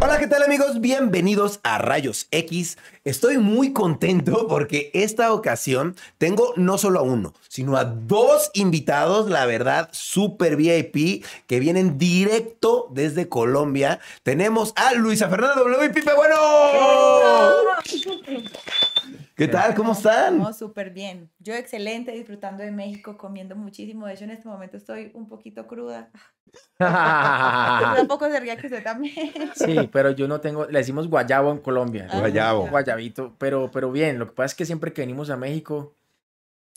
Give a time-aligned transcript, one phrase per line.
[0.00, 0.80] Hola, ¿qué tal amigos?
[0.80, 2.78] Bienvenidos a Rayos X.
[3.04, 9.30] Estoy muy contento porque esta ocasión tengo no solo a uno, sino a dos invitados,
[9.30, 14.00] la verdad, super VIP, que vienen directo desde Colombia.
[14.24, 15.90] Tenemos a Luisa Fernanda W.
[15.90, 16.36] Pipe Bueno.
[19.36, 19.74] ¿Qué tal?
[19.74, 20.38] ¿Cómo están?
[20.38, 21.30] No, súper bien.
[21.40, 24.06] Yo excelente, disfrutando de México, comiendo muchísimo.
[24.06, 26.10] De hecho, en este momento estoy un poquito cruda.
[26.78, 29.14] Tampoco se ría que usted también.
[29.54, 32.08] Sí, pero yo no tengo, le decimos guayabo en Colombia.
[32.10, 32.68] Ah, Guayabo.
[32.68, 35.92] Guayabito, pero, pero bien, lo que pasa es que siempre que venimos a México,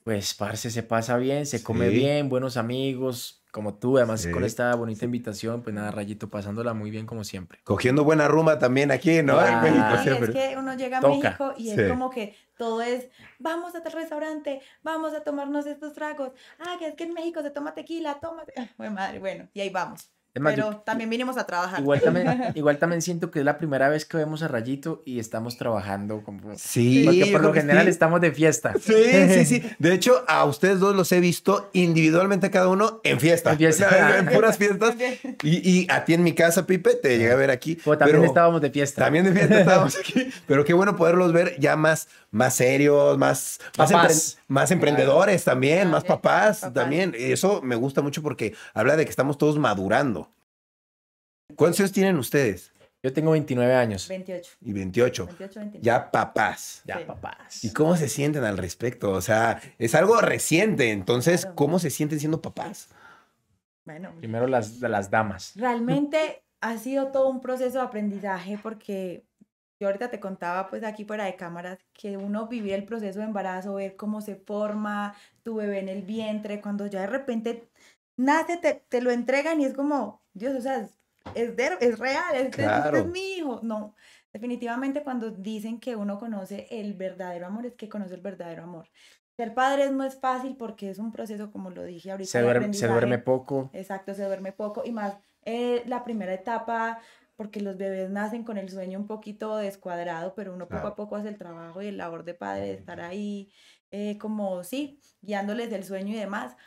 [0.03, 1.95] pues, parce, se pasa bien, se come Sí.
[1.95, 4.31] bien, buenos amigos, como tú, además Sí.
[4.31, 7.59] con esta bonita invitación, pues nada, Rayito, pasándola muy bien como siempre.
[7.63, 9.43] Cogiendo buena rumba también aquí, ¿no?
[9.45, 10.29] En México Sí, siempre.
[10.29, 11.15] es que uno llega a Toca.
[11.15, 11.81] México y Sí.
[11.81, 16.31] es como que todo es, vamos a tal restaurante, vamos a tomarnos estos tragos.
[16.59, 18.53] Ah, que es que en México se toma tequila, tómate.
[18.57, 20.11] Ah, Bueno, madre, bueno, y ahí vamos.
[20.39, 21.81] Es más, Pero yo- también vinimos a trabajar.
[21.81, 25.19] igual también, igual también siento que es la primera vez que vemos a Rayito y
[25.19, 26.55] estamos trabajando como...
[26.57, 27.89] Sí, Porque por lo general sí.
[27.89, 28.73] estamos de fiesta.
[28.81, 28.93] Sí,
[29.33, 29.63] sí, sí.
[29.79, 33.51] De hecho, a ustedes dos los he visto individualmente cada uno en fiesta.
[33.51, 34.15] En fiesta.
[34.19, 34.95] En puras fiestas.
[35.43, 37.75] Y, y a ti en mi casa, Pipe, te llegué a ver aquí.
[37.75, 39.03] También pero estábamos de fiesta.
[39.03, 40.29] También de fiesta estábamos aquí.
[40.47, 44.11] Pero qué bueno poderlos ver ya más, más serios, más, más, Papás.
[44.37, 46.65] empre- más emprendedores también, Ah, más Papás.
[46.73, 47.13] también.
[47.17, 50.28] Eso me gusta mucho porque habla de que estamos todos madurando.
[51.59, 52.71] ¿Cuántos años tienen ustedes?
[53.03, 54.07] Yo tengo 29 años.
[54.07, 54.51] 28.
[54.61, 55.25] Y 28.
[55.25, 55.85] 28, 29.
[55.85, 56.81] Ya papás.
[56.85, 57.03] Ya, Sí.
[57.05, 57.63] papás.
[57.65, 59.11] ¿Y cómo se sienten al respecto?
[59.11, 60.91] O sea, es algo reciente.
[60.91, 61.55] Entonces, Claro.
[61.57, 62.87] ¿cómo se sienten siendo papás?
[63.85, 65.53] Bueno, Primero las, las damas.
[65.55, 69.25] Realmente ha sido todo un proceso de aprendizaje porque
[69.81, 73.25] yo ahorita te contaba pues aquí fuera de cámaras que uno vivía el proceso de
[73.25, 75.13] embarazo, ver cómo se forma
[75.43, 77.69] tu bebé en el vientre, cuando ya de repente
[78.17, 80.87] nace, te, te lo entregan y es como, Dios, o sea,
[81.35, 82.97] es, es, de- es real, este, este Claro.
[82.97, 83.59] es mi hijo.
[83.63, 83.95] No,
[84.33, 88.87] definitivamente cuando dicen que uno conoce el verdadero amor es que conoce el verdadero amor.
[89.37, 92.29] Ser padre no es fácil porque es un proceso, como lo dije ahorita.
[92.29, 93.69] Se duerme, se duerme poco.
[93.73, 96.99] Exacto, se duerme poco y más eh, la primera etapa,
[97.37, 101.15] porque los bebés nacen con el sueño un poquito descuadrado, pero uno poco a poco
[101.15, 103.49] hace el trabajo y el labor de padre de estar ahí,
[103.91, 106.57] eh, como sí, guiándoles del sueño y demás.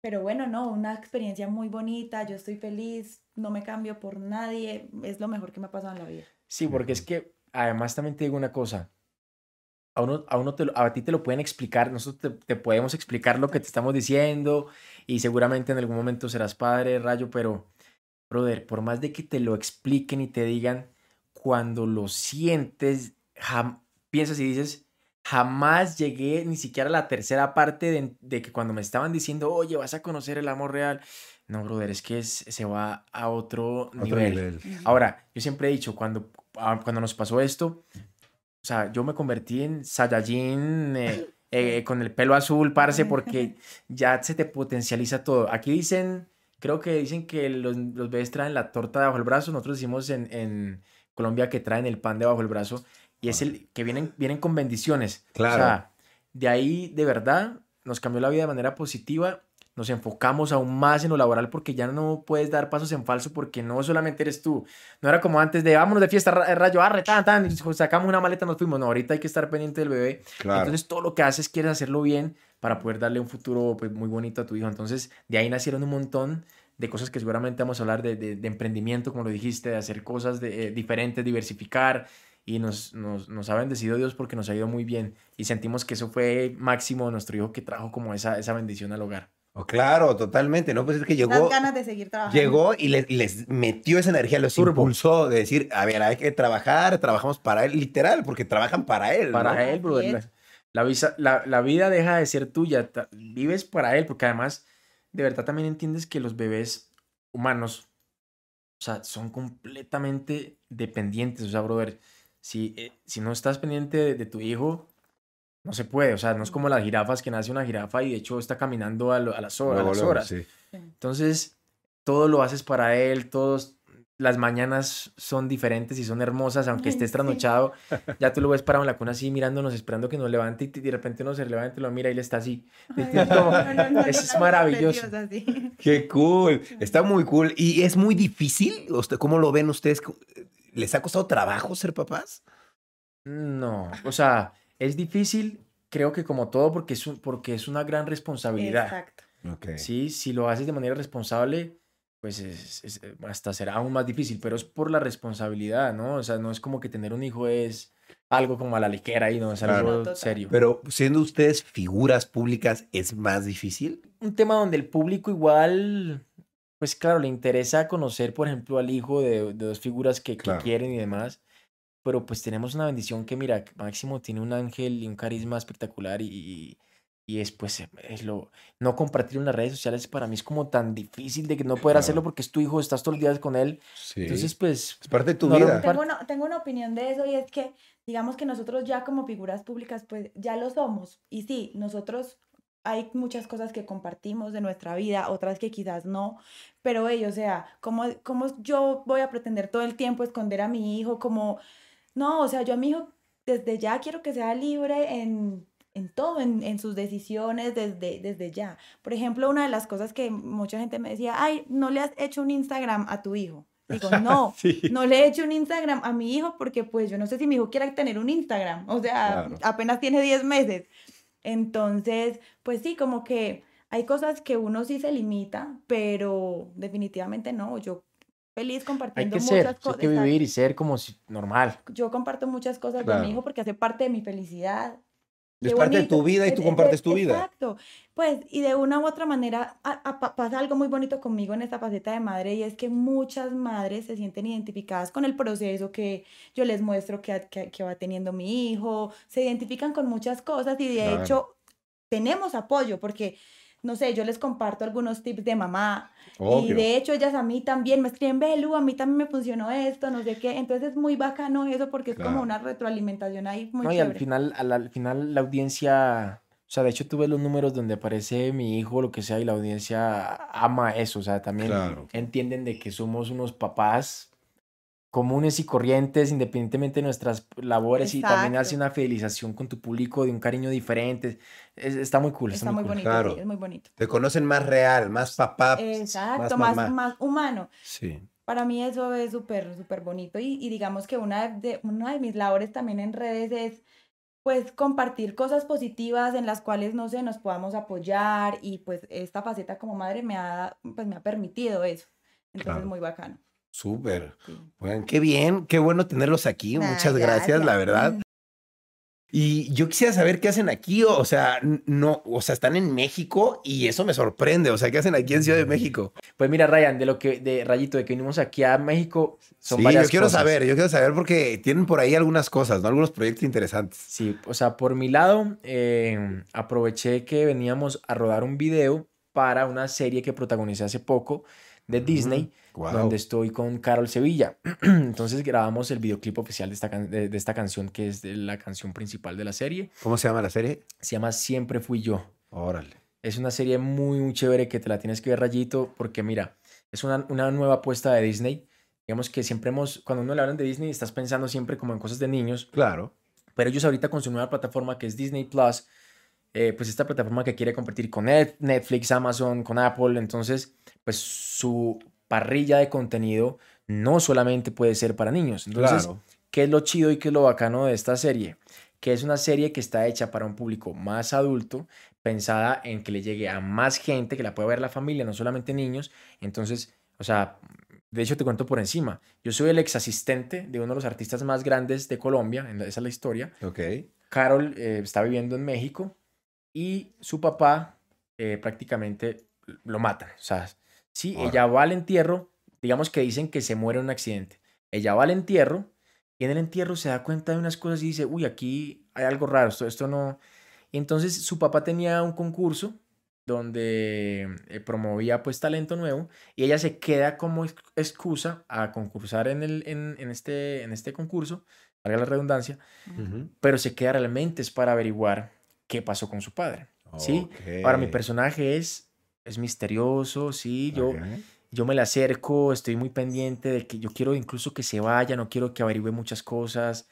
[0.00, 4.90] Pero bueno, no, una experiencia muy bonita, yo estoy feliz, no me cambio por nadie,
[5.02, 6.24] es lo mejor que me ha pasado en la vida.
[6.46, 8.90] Sí, porque es que además también te digo una cosa.
[9.94, 13.38] A, uno, a, uno te a ti te lo pueden explicar, nosotros te, podemos explicar
[13.38, 14.68] lo que te estamos diciendo
[15.06, 17.70] y seguramente en algún momento serás padre, rayo, pero,
[18.30, 20.90] brother, por más de que te lo expliquen y te digan,
[21.32, 23.14] cuando lo sientes,
[24.08, 24.86] piensas y dices,
[25.24, 29.52] jamás llegué ni siquiera a la tercera parte de, de que cuando me estaban diciendo,
[29.52, 31.00] oye, vas a conocer el amor real.
[31.48, 34.30] No, brother, es que es- se va a otro, Otro nivel.
[34.34, 34.60] nivel.
[34.84, 39.14] Ahora, yo siempre he dicho, cuando, ah, cuando nos pasó esto, o sea, yo me
[39.14, 43.56] convertí en Saiyajin eh, eh, con el pelo azul, parce, porque
[43.88, 45.52] ya se te potencializa todo.
[45.52, 46.28] Aquí dicen,
[46.58, 50.08] creo que dicen que los, los bebés traen la torta debajo del brazo, nosotros decimos
[50.10, 50.82] en, en
[51.14, 52.84] Colombia que traen el pan debajo del brazo,
[53.22, 55.24] y es el que vienen, vienen con bendiciones.
[55.32, 55.54] Claro.
[55.54, 55.90] O sea,
[56.34, 59.40] de ahí, de verdad, nos cambió la vida de manera positiva.
[59.74, 63.32] Nos enfocamos aún más en lo laboral porque ya no puedes dar pasos en falso
[63.32, 64.66] porque no solamente eres tú.
[65.00, 68.06] No era como antes de vámonos de fiesta, ra- rayo, arre, tan, tan, y sacamos
[68.06, 68.78] una maleta, nos fuimos.
[68.78, 70.22] No, ahorita hay que estar pendiente del bebé.
[70.40, 70.60] Claro.
[70.66, 74.08] Entonces todo lo que haces quieres hacerlo bien para poder darle un futuro pues, muy
[74.08, 74.68] bonito a tu hijo.
[74.68, 76.44] Entonces de ahí nacieron un montón
[76.76, 79.76] de cosas que seguramente vamos a hablar de, de- de emprendimiento, como lo dijiste, de
[79.76, 82.08] hacer cosas de, eh, diferentes, diversificar.
[82.44, 85.14] Y nos, nos, nos ha bendecido Dios porque nos ha ido muy bien.
[85.36, 89.02] Y sentimos que eso fue máximo nuestro hijo que trajo como esa, esa bendición al
[89.02, 89.30] hogar.
[89.54, 90.84] Oh, claro, totalmente, ¿no?
[90.86, 92.40] Pues es que Las llegó, ganas de seguir trabajando.
[92.40, 94.70] llegó y les, les metió esa energía, los Turbo.
[94.82, 99.14] impulsó de decir, a ver, hay que trabajar, trabajamos para él, literal, porque trabajan para
[99.14, 99.32] él, ¿no?
[99.34, 100.12] Para él, Así brother.
[100.14, 100.30] La,
[100.72, 104.64] la visa- la- la vida deja de ser tuya, ta- vives para él, porque además,
[105.12, 106.90] de verdad también entiendes que los bebés
[107.30, 107.88] humanos,
[108.80, 112.00] o sea, son completamente dependientes, o sea, brother,
[112.42, 114.86] si, eh, si no estás pendiente de, de tu hijo,
[115.64, 118.10] no se puede, o sea, no es como las jirafas, que nace una jirafa y
[118.10, 120.26] de hecho está caminando a, lo- a las, a horas.
[120.28, 120.44] sí.
[120.72, 121.56] Entonces,
[122.04, 123.76] todo lo haces para él, todos,
[124.18, 127.12] las mañanas son diferentes y son hermosas, aunque Ay, estés sí.
[127.12, 127.72] trasnochado,
[128.18, 130.68] ya tú lo ves parado en la cuna así mirándonos, esperando que nos levante y
[130.80, 132.66] de repente uno se levanta y lo mira y él está así.
[132.96, 135.06] Ay, Es como- no, no, no, eso no, es no, maravilloso.
[135.78, 137.54] Qué cool, está muy cool.
[137.56, 138.86] ¿Y es muy difícil?
[138.90, 140.02] ¿Usted, ¿Cómo lo ven ustedes?
[140.72, 142.42] ¿Les ha costado trabajo ser papás?
[143.24, 145.60] No, o sea, es difícil,
[145.90, 148.84] creo que como todo, porque es, un- porque es una gran responsabilidad.
[148.84, 149.24] Exacto.
[149.52, 149.76] Ok.
[149.76, 151.78] Sí, si lo haces de manera responsable,
[152.20, 156.14] pues es, es- hasta será aún más difícil, pero es por la responsabilidad, ¿no?
[156.16, 157.92] O sea, no es como que tener un hijo es
[158.28, 159.76] algo como a la ligera y no es Claro.
[159.78, 160.16] algo total.
[160.16, 160.48] serio.
[160.50, 164.02] Pero siendo ustedes figuras públicas, ¿es más difícil?
[164.20, 166.24] un tema donde el público igual,
[166.82, 170.42] pues claro, le interesa conocer, por ejemplo, al hijo de, de dos figuras que, que
[170.42, 170.60] Claro.
[170.60, 171.40] quieren y demás,
[172.02, 176.20] pero pues tenemos una bendición que, mira, Máximo tiene un ángel y un carisma espectacular
[176.20, 176.78] y, y,
[177.24, 178.50] y es pues, eh, es lo,
[178.80, 181.76] no compartir en las redes sociales para mí es como tan difícil de que no
[181.76, 182.30] poder hacerlo Claro.
[182.30, 184.22] porque es tu hijo, estás todos los días con él, Sí.
[184.22, 184.98] entonces pues...
[185.00, 185.80] es parte de tu no vida.
[185.80, 187.72] Tengo una, tengo una opinión de eso y es que,
[188.08, 191.20] digamos que nosotros ya como figuras públicas, pues ya lo somos.
[191.30, 192.38] Y sí, nosotros
[192.84, 196.38] hay muchas cosas que compartimos de nuestra vida, otras que quizás no,
[196.82, 200.68] pero ellos, o sea, ¿cómo, cómo yo voy a pretender todo el tiempo esconder a
[200.68, 201.18] mi hijo?
[201.18, 201.58] Como,
[202.14, 203.08] no, o sea, yo a mi hijo
[203.46, 208.50] desde ya quiero que sea libre en, en todo, en, en sus decisiones desde, desde
[208.50, 208.78] ya.
[209.02, 212.12] Por ejemplo, una de las cosas que mucha gente me decía, ay, no le has
[212.16, 213.66] hecho un Instagram a tu hijo.
[213.88, 214.80] Digo, no, Sí.
[214.90, 217.46] no le he hecho un Instagram a mi hijo porque pues yo no sé si
[217.46, 218.88] mi hijo quiera tener un Instagram.
[218.88, 219.56] O sea, Claro.
[219.62, 220.88] apenas tiene 10 meses.
[221.44, 227.78] Entonces, pues sí, como que hay cosas que uno sí se limita, pero definitivamente no.
[227.78, 228.04] Yo
[228.54, 230.00] feliz Hay compartiendo que ser, muchas hay cosas.
[230.00, 231.78] que vivir y ser como si, normal.
[231.92, 233.24] Yo comparto muchas cosas Claro.
[233.24, 234.98] mi hijo porque hace parte de mi felicidad.
[235.68, 237.32] Es parte de tu vida y tú es- compartes es- tu vida.
[237.34, 237.76] Exacto.
[238.14, 241.54] Pues, y de una u otra manera a- a- pa- pasa algo muy bonito conmigo
[241.54, 245.34] en esta faceta de madre y es que muchas madres se sienten identificadas con el
[245.36, 246.24] proceso que
[246.54, 250.78] yo les muestro que, que, que va teniendo mi hijo, se identifican con muchas cosas
[250.80, 251.22] y de Claro.
[251.22, 251.48] hecho
[252.10, 253.38] tenemos apoyo porque,
[253.82, 256.76] no sé, yo les comparto algunos tips de mamá y Obvio.
[256.76, 260.10] de hecho ellas a mí también me escriben, Belu, a mí también me funcionó esto,
[260.10, 260.56] no sé qué.
[260.58, 262.30] Entonces es muy bacano eso porque es Claro.
[262.32, 264.18] como una retroalimentación ahí muy No, y al chévere.
[264.18, 267.94] final, al, al final la audiencia, o sea, de hecho tú ves los números donde
[267.94, 272.08] aparece mi hijo, lo que sea, y la audiencia ama eso, o sea, también Claro.
[272.12, 274.31] entienden de que somos unos papás
[275.12, 278.76] comunes y corrientes, independientemente de nuestras labores, y también hace Exacto.
[278.76, 281.38] una fidelización con tu público de un cariño diferente.
[281.76, 282.92] Es- está muy cool, está, Está muy cool.
[282.92, 283.34] bonito, Claro.
[283.34, 283.90] sí, es muy bonito.
[283.94, 285.76] Te conocen más real, más papá.
[285.78, 287.68] Exacto, más más, más humano.
[287.82, 288.26] Sí.
[288.46, 292.18] Para mí eso es súper, súper bonito y, y digamos que una de, una de
[292.18, 293.82] mis labores también en redes es
[294.42, 299.42] pues compartir cosas positivas en las cuales, no sé, nos podamos apoyar y pues esta
[299.42, 302.08] faceta como madre me ha, pues, me ha permitido eso.
[302.54, 302.86] Entonces Claro.
[302.86, 303.38] muy bacano.
[303.72, 304.34] Súper.
[304.46, 304.56] sí.
[304.78, 306.78] Oigan, qué bien, qué bueno tenerlos aquí.
[306.78, 308.14] Nah, Muchas gracias, la verdad.
[309.34, 313.62] Y yo quisiera saber qué hacen aquí, o, sea, no, o sea, están en México
[313.64, 316.12] y eso me sorprende, o sea, ¿qué hacen aquí en Ciudad de México?
[316.36, 319.78] Pues mira, Ryan, de lo que, de Rayito, de que vinimos aquí a México, son
[319.78, 320.38] sí, varias yo quiero cosas.
[320.38, 322.88] saber, yo quiero saber porque tienen por ahí algunas cosas, ¿no?
[322.88, 323.98] Algunos proyectos interesantes.
[324.06, 329.64] Sí, o sea, por mi lado, eh, aproveché que veníamos a rodar un video para
[329.64, 331.44] una serie que protagonicé hace poco
[331.86, 332.92] de Disney, Wow.
[332.92, 334.58] donde estoy con Carol Sevilla.
[334.82, 338.58] Entonces grabamos el videoclip oficial de esta, de, de esta canción, que es de la
[338.58, 339.90] canción principal de la serie.
[340.02, 340.84] ¿Cómo se llama la serie?
[341.00, 342.24] Se llama Siempre Fui Yo.
[342.50, 342.96] Órale.
[343.22, 346.56] Es una serie muy, muy chévere que te la tienes que ver, Rayito, porque mira,
[346.90, 348.66] es una, una nueva apuesta de Disney.
[349.06, 351.98] Digamos que siempre hemos, cuando uno le hablan de Disney, estás pensando siempre como en
[351.98, 352.70] cosas de niños.
[352.72, 353.14] Claro.
[353.54, 355.86] Pero ellos ahorita con su nueva plataforma que es Disney Plus,
[356.54, 361.16] eh, pues esta plataforma que quiere competir con Net- Netflix, Amazon, con Apple, entonces pues
[361.16, 365.66] su parrilla de contenido no solamente puede ser para niños.
[365.66, 366.20] Entonces, claro.
[366.50, 368.56] ¿qué es lo chido y qué es lo bacano de esta serie?
[369.00, 371.88] Que es una serie que está hecha para un público más adulto,
[372.22, 375.32] pensada en que le llegue a más gente, que la pueda ver la familia, no
[375.32, 376.12] solamente niños.
[376.40, 377.58] Entonces, o sea,
[378.10, 379.20] de hecho te cuento por encima.
[379.42, 382.78] Yo soy el ex asistente de uno de los artistas más grandes de Colombia, en
[382.78, 383.52] la- esa es la historia.
[383.62, 383.80] Ok.
[384.28, 386.16] Carol eh, está viviendo en México
[386.72, 387.98] y su papá
[388.38, 389.46] eh, prácticamente
[389.84, 390.30] lo matan.
[390.30, 390.68] O sea,
[391.12, 391.48] sí, Ahora.
[391.48, 392.50] ella va al entierro,
[392.80, 394.60] digamos que dicen que se muere en un accidente.
[394.90, 395.90] Ella va al entierro
[396.38, 399.24] y en el entierro se da cuenta de unas cosas y dice, uy, aquí hay
[399.24, 400.38] algo raro, esto, esto no...
[400.90, 402.94] Y entonces su papá tenía un concurso
[403.46, 409.48] donde eh, promovía pues talento nuevo y ella se queda como ex- excusa a concursar
[409.48, 411.64] en, el, en, en este, en este concurso,
[412.04, 412.78] valga la redundancia,
[413.60, 415.52] pero se queda realmente es para averiguar
[415.92, 416.86] qué pasó con su padre.
[417.18, 417.46] Sí,
[417.84, 419.10] Ahora mi personaje es,
[419.44, 421.12] es misterioso, sí, yo,
[421.70, 425.36] yo me le acerco, estoy muy pendiente de que yo quiero incluso que se vaya,
[425.36, 427.06] no quiero que averigüe muchas cosas,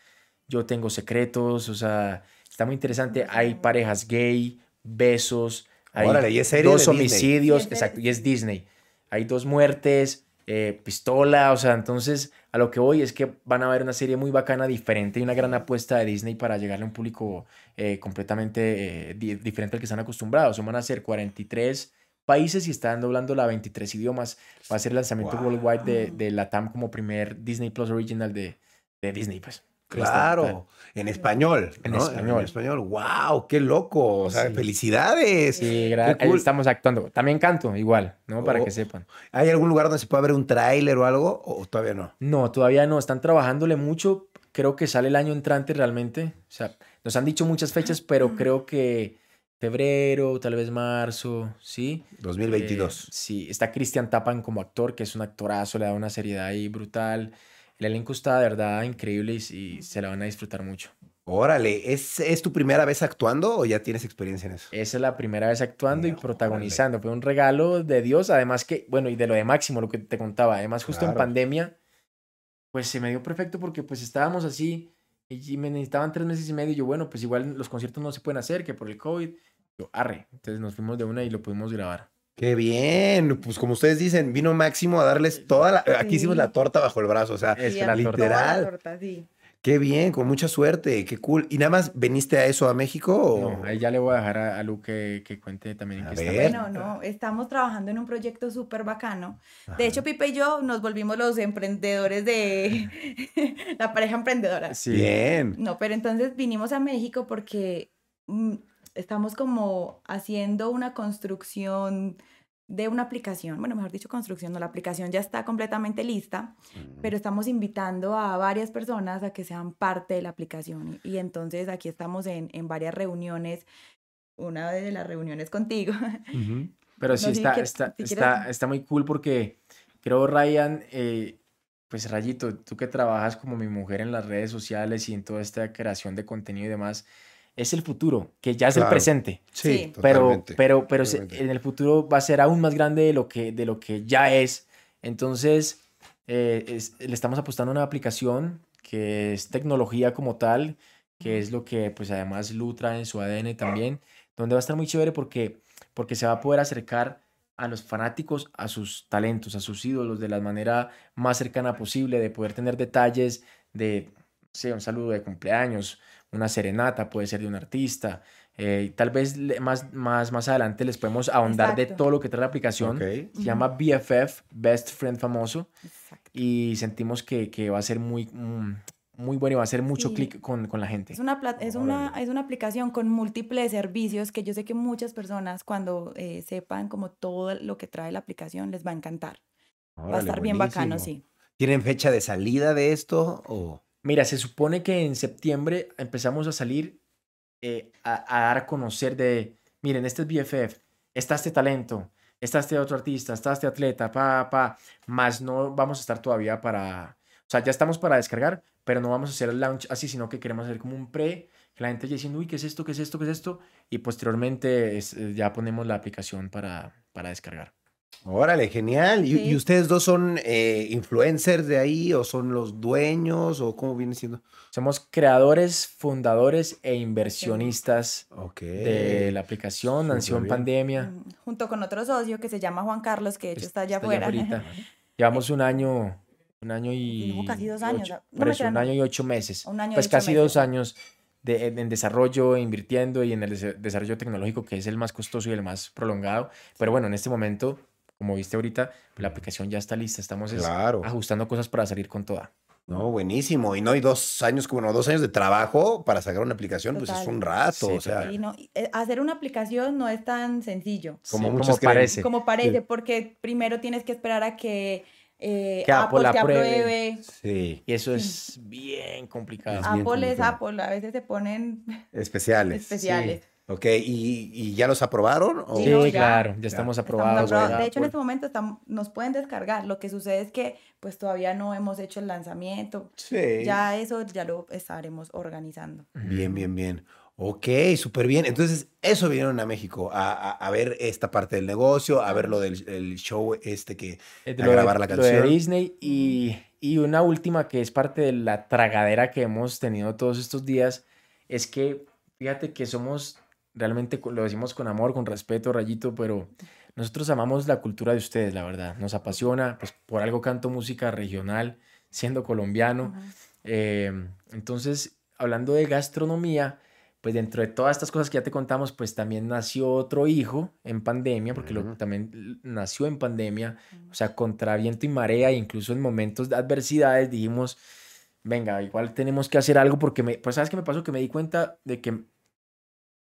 [0.49, 6.39] yo tengo secretos, o sea, está muy interesante, hay parejas gay, besos, hay Órale, y
[6.39, 6.97] es serie dos Disney.
[6.97, 8.67] homicidios, exacto, y es Disney,
[9.11, 13.63] hay dos muertes, eh, pistola, o sea, entonces a lo que voy es que van
[13.63, 16.85] a ver una serie muy bacana, diferente y una gran apuesta de Disney para llegarle
[16.85, 20.65] a un público eh, completamente eh, di- diferente al que están acostumbrados.
[20.65, 21.93] Van a ser 43
[22.27, 24.39] países y están doblando a 23 idiomas.
[24.71, 28.33] Va a ser el lanzamiento worldwide de, de la TAM como primer Disney Plus Original
[28.33, 28.57] de,
[29.03, 29.63] de Disney, pues.
[29.91, 31.71] Claro, en español.
[31.85, 31.99] En ¿no?
[31.99, 32.39] español.
[32.39, 32.79] En español.
[32.81, 33.47] ¡Wow!
[33.49, 34.21] ¡Qué loco!
[34.25, 34.55] O sea, Sí.
[34.55, 35.57] felicidades.
[35.57, 36.39] Sí, Qué gra- ahí cool.
[36.39, 37.11] estamos actuando.
[37.11, 38.43] También canto, igual, ¿no?
[38.45, 38.65] Para Oh.
[38.65, 39.07] que sepan.
[39.33, 41.43] ¿Hay algún lugar donde se pueda ver un tráiler o algo?
[41.45, 42.13] ¿O todavía no?
[42.21, 42.99] No, todavía no.
[42.99, 44.29] Están trabajándole mucho.
[44.53, 46.35] Creo que sale el año entrante realmente.
[46.39, 49.19] O sea, nos han dicho muchas fechas, pero creo que
[49.61, 52.03] febrero, tal vez marzo, ¿sí?
[52.19, 53.05] 2022.
[53.05, 56.47] Eh, sí, está Cristian Tapan como actor, que es un actorazo, le da una seriedad
[56.47, 57.33] ahí brutal.
[57.81, 60.91] El elenco está de verdad increíble y, y se la van a disfrutar mucho.
[61.25, 64.69] Órale, ¿es, ¿es tu primera vez actuando o ya tienes experiencia en eso?
[64.71, 66.21] Esa es la primera vez actuando y Órale.
[66.23, 67.01] protagonizando.
[67.01, 69.97] Fue un regalo de Dios, además que, bueno, y de lo de Máximo, lo que
[69.99, 70.57] te contaba.
[70.57, 71.79] Además, justo en pandemia,
[72.71, 74.93] pues se me dio perfecto porque pues estábamos así
[75.29, 76.73] y me necesitaban tres meses y medio.
[76.73, 79.31] Y yo, bueno, pues igual los conciertos no se pueden hacer, que por el COVID.
[79.79, 80.27] Yo, arre.
[80.33, 82.11] Entonces nos fuimos de una y lo pudimos grabar.
[82.37, 85.85] Qué bien, pues como ustedes dicen, vino Máximo a darles toda la...
[85.99, 87.97] Aquí hicimos la torta bajo el brazo, o sea, es la torta.
[87.97, 88.65] Literal.
[88.65, 89.27] torta, sí.
[89.61, 91.47] qué bien, con mucha suerte, qué cool.
[91.51, 93.15] ¿Y nada más veniste a eso a México?
[93.15, 93.51] O...
[93.59, 96.07] No, ahí ya le voy a dejar a, a Lu que, que cuente también en
[96.07, 96.33] A qué está.
[96.33, 96.51] ver.
[96.51, 99.39] Bueno, no, estamos trabajando en un proyecto súper bacano.
[99.67, 99.77] Ajá.
[99.77, 102.89] De hecho, Pipe y yo nos volvimos los emprendedores de
[103.79, 104.73] la pareja emprendedora.
[104.73, 104.93] Sí.
[104.93, 105.57] Bien.
[105.59, 107.93] No, pero entonces vinimos a México porque
[108.29, 108.55] mm,
[108.95, 112.17] estamos como haciendo una construcción
[112.69, 113.59] de una aplicación.
[113.59, 116.55] Bueno, mejor dicho, construcción, no, la aplicación ya está completamente lista,
[117.03, 121.01] pero estamos invitando a varias personas a que sean parte de la aplicación.
[121.03, 123.67] Y, y entonces aquí estamos en, en varias reuniones,
[124.37, 125.93] una de las reuniones contigo.
[126.33, 126.69] Ujú.
[127.01, 129.59] Pero No sí, sé si está, quieres- está, si está, quieres- está muy cool porque
[130.03, 131.41] creo, Ryan, eh,
[131.89, 135.41] pues Rayito, tú que trabajas como mi mujer en las redes sociales y en toda
[135.41, 137.07] esta creación de contenido y demás,
[137.61, 139.43] es el futuro, que ya es el presente.
[139.53, 139.93] Sí, Sí.
[140.01, 140.55] Pero, totalmente.
[140.55, 141.43] pero, pero totalmente.
[141.43, 144.05] en el futuro va a ser aún más grande de lo que, de lo que
[144.05, 144.67] ya es.
[145.03, 145.81] Entonces,
[146.27, 150.77] eh, es- le estamos apostando a una aplicación que es tecnología como tal,
[151.19, 154.01] que es lo que pues además Lu trae en su ADN también,
[154.37, 155.59] donde va a estar muy chévere porque,
[155.95, 157.21] porque se va a poder acercar
[157.57, 162.19] a los fanáticos, a sus talentos, a sus ídolos de la manera más cercana posible,
[162.19, 166.01] de poder tener detalles de, no sé, un saludo de cumpleaños,
[166.33, 168.23] una serenata, puede ser de un artista.
[168.57, 172.41] eh, tal vez más, más, más adelante les podemos ahondar de todo lo que trae
[172.41, 172.97] la aplicación.
[172.97, 173.03] Ok.
[173.35, 176.31] Se llama BFF, Best Friend Famoso, Exacto.
[176.35, 178.75] y sentimos que, que va a ser muy, mm,
[179.17, 180.15] muy bueno y va a hacer mucho Sí.
[180.15, 181.13] clic con, con la gente.
[181.15, 182.23] Es una, es, una, Órale.
[182.23, 186.89] es una aplicación con múltiples servicios que yo sé que muchas personas cuando eh, sepan
[186.89, 189.39] como todo lo que trae la aplicación les va a encantar.
[189.99, 191.25] va a Órale, estar bien bacano, sí.
[191.57, 193.43] ¿Tienen fecha de salida de esto?
[193.47, 193.83] O...
[194.03, 197.03] Mira, se supone que en septiembre empezamos a salir
[197.61, 200.81] eh, a, dar a conocer de, miren, este es BFF,
[201.15, 205.99] está este talento, está este otro artista, está este atleta, pa, pa, más no vamos
[205.99, 209.51] a estar todavía para, o sea, ya estamos para descargar, pero no vamos a hacer
[209.51, 212.39] el launch así, sino que queremos hacer como un pre, que la gente ya diciendo,
[212.39, 212.85] uy, ¿qué es esto?
[212.85, 213.19] ¿Qué es esto?
[213.19, 213.61] ¿Qué es esto?
[213.91, 217.80] Y posteriormente eh, ya ponemos la aplicación para, para descargar.
[218.25, 219.25] Órale, genial.
[219.25, 219.57] ¿Y, y Sí.
[219.57, 224.43] ustedes dos son eh, influencers de ahí o son los dueños o cómo viene siendo?
[224.71, 228.61] Somos creadores, fundadores e inversionistas Ok.
[228.61, 231.05] de la aplicación, nació en pandemia.
[231.11, 233.81] Mm, Junto con otro socio que se llama Juan Carlos, que de hecho Es- está
[233.83, 234.27] allá está afuera.
[234.29, 234.65] afuera.
[235.17, 236.17] Llevamos un año,
[236.61, 237.29] un año y...
[237.33, 238.81] Llevo casi dos años, ocho- no, eso, un no.
[238.81, 239.67] año y ocho meses.
[239.67, 240.43] Un año y pues ocho casi meses.
[240.43, 240.97] dos años
[241.43, 245.49] de, en, en desarrollo, invirtiendo y en el desarrollo tecnológico, que es el más costoso
[245.49, 246.51] y el más prolongado.
[246.79, 247.79] Pero bueno, en este momento,
[248.21, 250.21] como viste ahorita, la aplicación ya está lista.
[250.21, 251.01] Estamos Claro.
[251.03, 252.53] ajustando cosas para salir con toda.
[252.87, 253.75] No, buenísimo.
[253.77, 257.09] Y no, y dos años, bueno, dos años de trabajo para sacar una aplicación, pues
[257.09, 257.35] es Total.
[257.35, 257.87] un rato.
[257.89, 261.73] Sí, o sea, Y no, eh, hacer una aplicación no es tan sencillo Como Sí,
[261.79, 261.79] creen.
[261.81, 262.21] parece.
[262.23, 262.85] como parece, Sí.
[262.87, 265.05] porque primero tienes que esperar a que,
[265.39, 266.69] eh, Que Apple Apple te apruebe.
[266.81, 267.19] apruebe.
[267.43, 269.81] sí, Y eso es bien complicado.
[269.81, 270.41] Es bien Apple es.
[270.41, 272.83] Apple, a veces se ponen especiales.
[272.83, 273.43] especiales.
[273.71, 275.65] Ok, ¿y, y ya los aprobaron?
[275.67, 276.11] o- Sí, Sí, no, ya.
[276.13, 276.67] claro, ya, Ya.
[276.69, 277.79] estamos Estamos aprobados.
[277.79, 279.87] De hecho, en este momento estamos, nos pueden descargar.
[279.87, 283.11] Lo que sucede es que pues todavía no hemos hecho el lanzamiento.
[283.17, 283.65] Sí.
[283.65, 286.05] Ya eso ya lo estaremos organizando.
[286.15, 287.05] Bien, bien, bien.
[287.37, 288.45] Ok, súper bien.
[288.45, 292.49] Entonces, eso vinieron a México, a, a- a ver esta parte del negocio, a ver
[292.51, 294.19] lo del el show este que...
[294.45, 295.49] Eh, a lo de- grabar la lo de canción.
[295.49, 300.39] Disney y, y una última que es parte de la tragadera que hemos tenido todos
[300.39, 301.05] estos días
[301.49, 302.05] es que
[302.39, 303.39] fíjate que somos
[303.81, 306.49] realmente lo decimos con amor, con respeto, Rayito, pero
[306.95, 308.97] nosotros amamos la cultura de ustedes, la verdad.
[308.99, 311.79] Nos apasiona, pues por algo canto música regional,
[312.11, 313.15] siendo colombiano.
[313.65, 314.13] Eh,
[314.53, 316.79] entonces, hablando de gastronomía,
[317.21, 320.73] pues dentro de todas estas cosas que ya te contamos, pues también nació otro hijo
[320.85, 323.77] en pandemia, porque lo, también nació en pandemia,
[324.11, 327.77] o sea, contra viento y marea, incluso en momentos de adversidades dijimos,
[328.43, 331.21] venga, igual tenemos que hacer algo porque, me, pues sabes qué me pasó, que me
[331.21, 332.25] di cuenta de que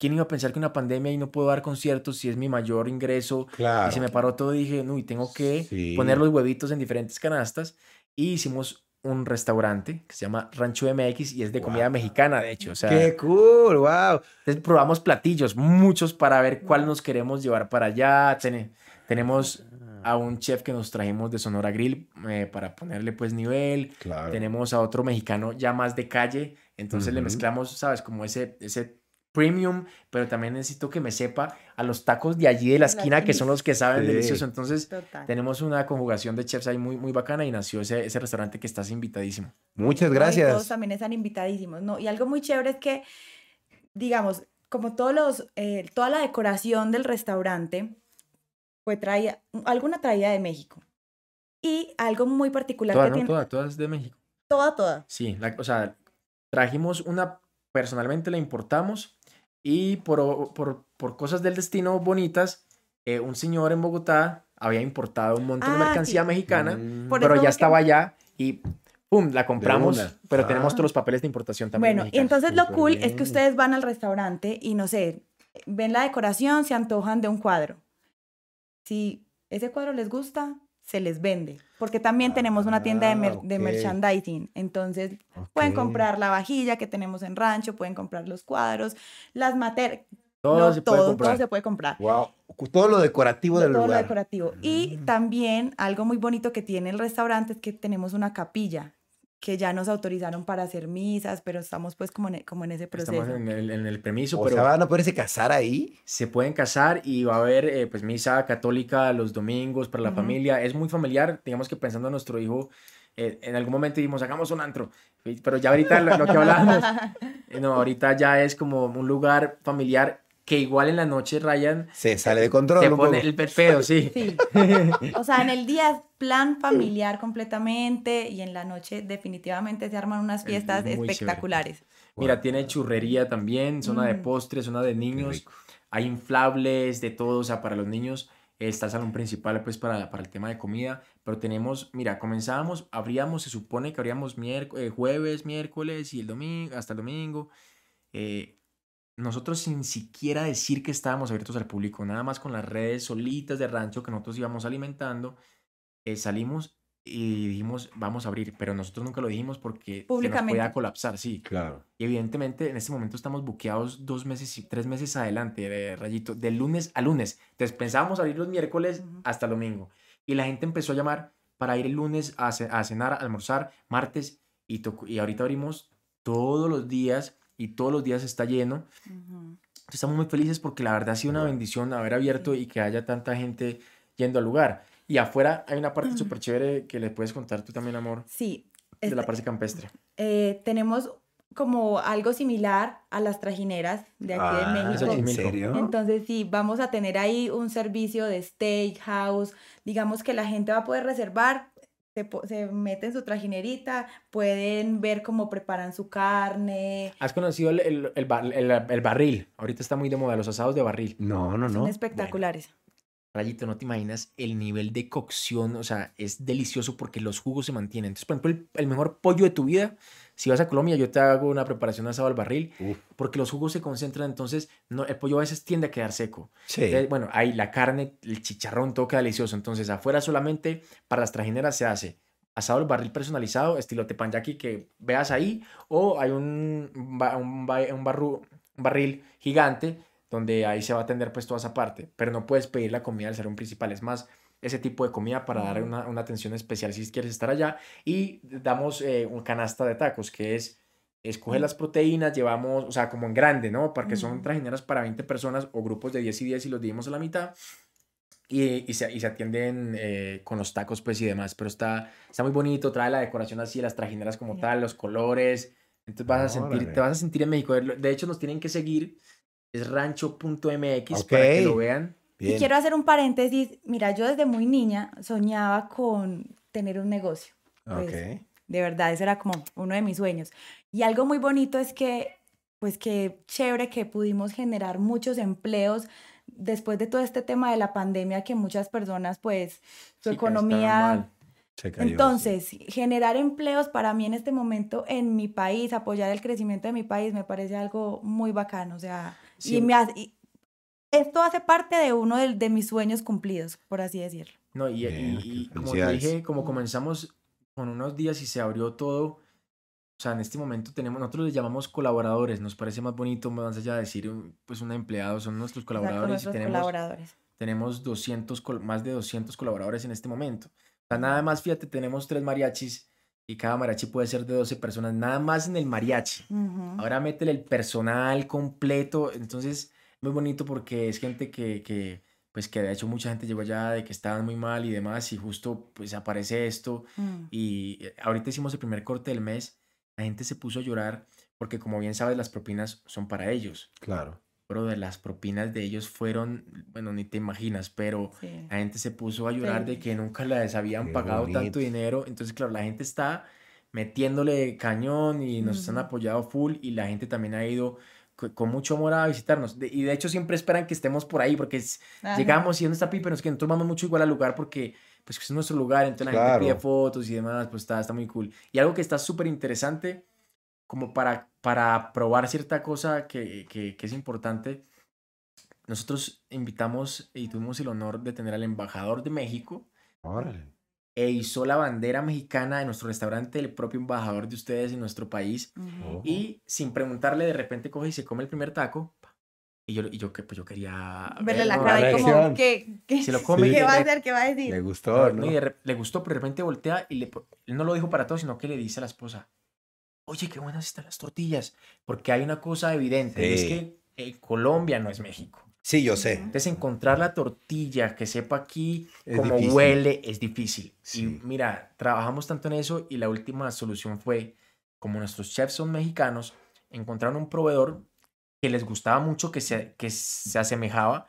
[0.04, 2.50] ¿quién iba a pensar que una pandemia y no puedo dar conciertos si es mi
[2.50, 3.48] mayor ingreso?
[3.58, 6.80] Y se me paró todo y dije, no, y tengo que poner los huevitos en
[6.80, 7.78] diferentes canastas.
[8.14, 12.52] Y hicimos un restaurante que se llama Rancho MX y es de comida mexicana, de
[12.52, 12.74] hecho.
[12.74, 13.78] O sea, ¡Qué cool!
[13.78, 14.20] ¡Wow!
[14.40, 18.38] Entonces probamos platillos, muchos para ver cuál nos queremos llevar para allá.
[19.08, 19.66] tenemos
[20.04, 23.94] a un chef que nos trajimos de Sonora Grill eh, para ponerle pues nivel.
[24.32, 26.58] Tenemos a otro mexicano ya más de calle.
[26.76, 28.02] Entonces le mezclamos, ¿sabes?
[28.02, 29.03] Como ese, ese
[29.34, 33.26] premium, pero también necesito que me sepa a los tacos de allí de la esquina,
[33.26, 34.46] que son los que saben delicioso.
[34.46, 34.90] Entonces,
[35.28, 38.68] tenemos una conjugación de chefs ahí muy, muy bacana y nació ese, ese restaurante que
[38.68, 39.52] estás invitadísimo.
[39.76, 40.50] Muchas gracias.
[40.50, 42.00] todos también están invitadísimos, ¿no?
[42.00, 43.04] Y algo muy chévere es que,
[43.94, 47.96] digamos, como todos los, eh, toda la decoración del restaurante,
[48.84, 50.82] fue traía, alguna traída de México.
[51.62, 53.28] Y algo muy particular toda, que no, tiene...
[53.28, 54.18] Toda, todas de México.
[54.48, 55.06] Toda, toda.
[55.08, 55.96] Sí, o sea,
[56.52, 57.40] trajimos una,
[57.72, 59.18] personalmente la importamos
[59.64, 62.66] y por, por, por cosas del destino bonitas,
[63.06, 67.10] eh, un señor en Bogotá había importado un montón de ah, mercancía mexicana, mm.
[67.10, 68.62] pero ya estaba allá y
[69.10, 69.32] ¡pum!
[69.32, 70.76] La compramos, pero tenemos ah.
[70.76, 71.98] todos los papeles de importación también.
[71.98, 75.24] Bueno, y entonces lo cool es que ustedes van al restaurante y no sé,
[75.66, 77.78] ven la decoración, se antojan de un cuadro.
[78.84, 83.40] Si ese cuadro les gusta, se les vende, porque también tenemos una tienda de, ah,
[83.44, 85.20] de merchandising, entonces
[85.52, 88.96] pueden comprar la vajilla que tenemos en rancho, pueden comprar los cuadros,
[89.34, 90.00] las materias,
[90.40, 91.98] todo, se todo, todo, se puede comprar.
[92.00, 92.30] Wow.
[92.72, 93.88] Todo lo decorativo del lugar.
[93.88, 94.54] Todo lo decorativo.
[94.62, 95.04] Y mm.
[95.04, 98.94] también algo muy bonito que tiene el restaurante es que tenemos una capilla
[99.44, 102.72] que ya nos autorizaron para hacer misas, pero estamos pues como en, e, como en
[102.72, 103.12] ese proceso.
[103.12, 104.56] Estamos en el, en el permiso, o pero...
[104.56, 106.00] Sea, ¿van a poderse casar ahí?
[106.06, 110.14] Se pueden casar y va a haber eh, pues misa católica los domingos para la
[110.14, 110.62] familia.
[110.62, 112.70] Es muy familiar, digamos que pensando en nuestro hijo,
[113.18, 114.92] eh, en algún momento dijimos, hagamos un antro,
[115.44, 116.82] pero ya ahorita lo, lo que hablábamos,
[117.50, 121.88] eh, no, ahorita ya es como un lugar familiar que igual en la noche Ryan
[121.94, 122.84] se sale de control.
[122.84, 124.12] Se pone el pedo, sí.
[124.14, 124.38] sí.
[125.16, 129.98] O sea, en el día es plan familiar completamente y en la noche definitivamente se
[129.98, 131.84] arman unas fiestas espectaculares.
[132.16, 134.22] Mira, tiene churrería también, zona de mm.
[134.22, 135.46] postres, zona de niños.
[135.90, 138.30] Hay inflables, de todo, o sea, para los niños
[138.60, 142.88] está el salón principal pues para, para el tema de comida, pero tenemos, mira, comenzábamos,
[142.92, 147.50] abríamos, se supone que abríamos miércoles, eh, jueves, miércoles y el domingo, hasta el domingo.
[148.14, 148.60] Eh,
[149.16, 153.60] nosotros sin siquiera decir que estábamos abiertos al público, nada más con las redes solitas
[153.60, 155.36] de rancho que nosotros íbamos alimentando,
[156.06, 160.42] eh, salimos y dijimos, vamos a abrir, pero nosotros nunca lo dijimos porque se nos
[160.42, 161.42] podía colapsar, sí.
[161.42, 161.86] Claro.
[161.98, 166.34] Y evidentemente en este momento estamos buqueados dos meses y tres meses adelante, de Rayito,
[166.34, 167.40] de lunes a lunes.
[167.52, 169.90] Entonces pensábamos abrir los miércoles hasta el domingo.
[170.26, 173.72] Y la gente empezó a llamar para ir el lunes a, a cenar, a almorzar,
[173.90, 175.92] martes, y, y ahorita abrimos
[176.24, 178.86] todos los días y todos los días está lleno.
[179.92, 183.06] Estamos muy felices porque la verdad ha sido una bendición haber abierto y que haya
[183.06, 183.80] tanta gente
[184.16, 184.86] yendo al lugar.
[185.08, 188.24] Y afuera hay una parte súper chévere que le puedes contar tú también, amor.
[188.28, 188.70] Sí.
[189.02, 189.90] De la parte campestre.
[190.16, 191.12] Eh, tenemos
[191.54, 195.12] como algo similar a las trajineras de aquí de ah, México.
[195.12, 195.78] ¿En serio?
[195.78, 199.54] Entonces sí, vamos a tener ahí un servicio de steakhouse.
[199.86, 201.73] Digamos que la gente va a poder reservar
[202.14, 207.14] se, se meten su trajinerita, pueden ver cómo preparan su carne.
[207.20, 209.48] ¿Has conocido el, el, el, barril?
[209.58, 211.16] Ahorita está muy de moda, los asados de barril.
[211.20, 211.82] No, no, no.
[211.82, 212.70] Son espectaculares.
[213.36, 217.66] Rayito, no te imaginas el nivel de cocción, o sea, es delicioso porque los jugos
[217.66, 218.10] se mantienen.
[218.10, 219.96] Entonces, por ejemplo, el, mejor pollo de tu vida,
[220.36, 222.74] si vas a Colombia, yo te hago una preparación de asado al barril,
[223.16, 226.52] porque los jugos se concentran, entonces no, el pollo a veces tiende a quedar seco.
[226.66, 226.92] Sí.
[227.08, 229.56] bueno, ahí la carne, el chicharrón, todo queda delicioso.
[229.56, 232.20] Entonces, afuera solamente para las trajineras se hace
[232.56, 238.44] asado al barril personalizado, estilo tepanyaki que veas ahí, o hay un, un, un,
[238.76, 242.68] barril gigante donde ahí se va a atender pues toda esa parte, pero no puedes
[242.68, 244.28] pedir la comida del salón principal, es más
[244.64, 247.78] ese tipo de comida para dar una, una atención especial si quieres estar allá.
[248.06, 250.80] Y damos eh, un canasta de tacos que es
[251.22, 253.94] escoge las proteínas, llevamos, o sea, como en grande, ¿no?
[253.94, 257.08] Porque son trajineras para 20 personas o grupos de 10 y 10 y los dividimos
[257.08, 257.54] a la mitad
[258.50, 262.12] y, y, se, y se atienden eh, con los tacos pues y demás, pero está,
[262.30, 265.74] está muy bonito, trae la decoración así, las trajineras como tal, los colores,
[266.06, 268.68] entonces vas a sentir, te vas a sentir en México, de hecho nos tienen que
[268.68, 269.18] seguir
[269.72, 272.16] es rancho.mx para que lo vean.
[272.40, 273.80] Y quiero hacer un paréntesis.
[273.84, 277.56] Mira, yo desde muy niña soñaba con tener un negocio.
[277.86, 278.12] Pues,
[278.68, 280.52] de verdad, ese era como uno de mis sueños.
[280.92, 282.36] Y algo muy bonito es que
[282.80, 286.08] pues qué chévere que pudimos generar muchos empleos
[286.48, 289.76] después de todo este tema de la pandemia que muchas personas pues
[290.20, 291.30] su Sí, que economía
[291.82, 296.88] cayó, entonces, generar empleos para mí en este momento en mi país, apoyar el crecimiento
[296.90, 298.96] de mi país, me parece algo muy bacano.
[298.96, 299.78] O sea, Sí.
[299.78, 300.34] y me y
[301.14, 304.54] esto hace parte de uno de, de mis sueños cumplidos, por así decirlo.
[304.74, 307.36] No, y, y- Bien, y como te dije, como comenzamos
[307.76, 309.40] con unos días y se abrió todo, o
[310.20, 313.96] sea, en este momento tenemos, nosotros les llamamos colaboradores, nos parece más bonito, más allá
[313.96, 317.36] de decir un- pues un empleado, son nuestros colaboradores y nuestros tenemos, colaboradores.
[317.58, 320.68] tenemos 200, col- más de 200 colaboradores en este momento.
[320.68, 323.10] O sea, nada más, fíjate, tenemos tres mariachis
[323.46, 326.46] y cada mariachi puede ser de 12 personas, nada más en el mariachi.
[326.50, 326.96] Ujú.
[327.02, 329.32] Ahora métele el personal completo.
[329.34, 329.92] Entonces,
[330.24, 333.92] muy bonito porque es gente que, que, pues que de hecho mucha gente llegó allá
[333.92, 337.46] de que estaban muy mal y demás y justo pues aparece esto Mm.
[337.52, 339.80] y eh, ahorita hicimos el primer corte del mes,
[340.18, 343.92] la gente se puso a llorar porque como bien sabes las propinas son para ellos.
[344.00, 344.40] Claro.
[344.68, 348.50] Pero de las propinas de ellos fueron, bueno, ni te imaginas, pero Sí.
[348.70, 350.04] la gente se puso a llorar de Feliz.
[350.04, 351.60] que nunca les habían Qué pagado bonito.
[351.60, 352.24] tanto dinero.
[352.28, 353.46] Entonces, claro, la gente está
[353.92, 356.06] metiéndole cañón y nos han Ujú.
[356.06, 357.98] apoyado full y la gente también ha ido
[358.36, 359.78] con mucho amor a visitarnos.
[359.80, 362.02] De- y de hecho siempre esperan que estemos por ahí porque es-
[362.38, 365.38] llegamos y dónde está Pipe, nos que nosotros vamos mucho igual al lugar porque pues
[365.40, 366.80] es nuestro lugar, entonces la gente pide Claro.
[366.82, 368.52] fotos y demás, pues está, está muy cool.
[368.74, 370.26] Y algo que está súper interesante
[370.88, 374.86] como para, para probar cierta cosa que, que, que es importante,
[375.88, 379.88] nosotros invitamos y tuvimos el honor de tener al embajador de México
[380.22, 380.73] Órale.
[381.16, 385.30] E hizo la bandera mexicana de nuestro restaurante, el propio embajador de ustedes en nuestro
[385.30, 385.74] país.
[386.24, 389.16] Y sin preguntarle, de repente coge y se come el primer taco.
[389.86, 392.54] Y yo, y yo, que- pues yo quería Verle la cara y como.
[392.56, 394.22] ¿qué, qué, Se lo come y ¿qué le- va a hacer?
[394.24, 394.74] ¿Qué va a decir?
[394.74, 395.46] Le gustó, no, ¿no?
[395.46, 397.30] y de re- le gustó, pero de repente voltea y le,
[397.66, 399.50] él no lo dijo para todos, sino que le dice a la esposa,
[400.26, 404.40] oye, qué buenas están las tortillas, porque hay una cosa evidente, y es que eh,
[404.40, 405.60] Colombia no es México.
[405.84, 406.36] Sí, yo sé.
[406.36, 409.70] Entonces encontrar la tortilla que sepa aquí difícil.
[409.70, 410.96] huele es difícil.
[411.02, 411.24] Sí.
[411.24, 414.56] Y mira, trabajamos tanto en eso y la última solución fue,
[414.98, 416.54] como nuestros chefs son mexicanos,
[416.90, 418.02] encontraron un proveedor
[418.62, 421.28] que les gustaba mucho, que se, que se asemejaba.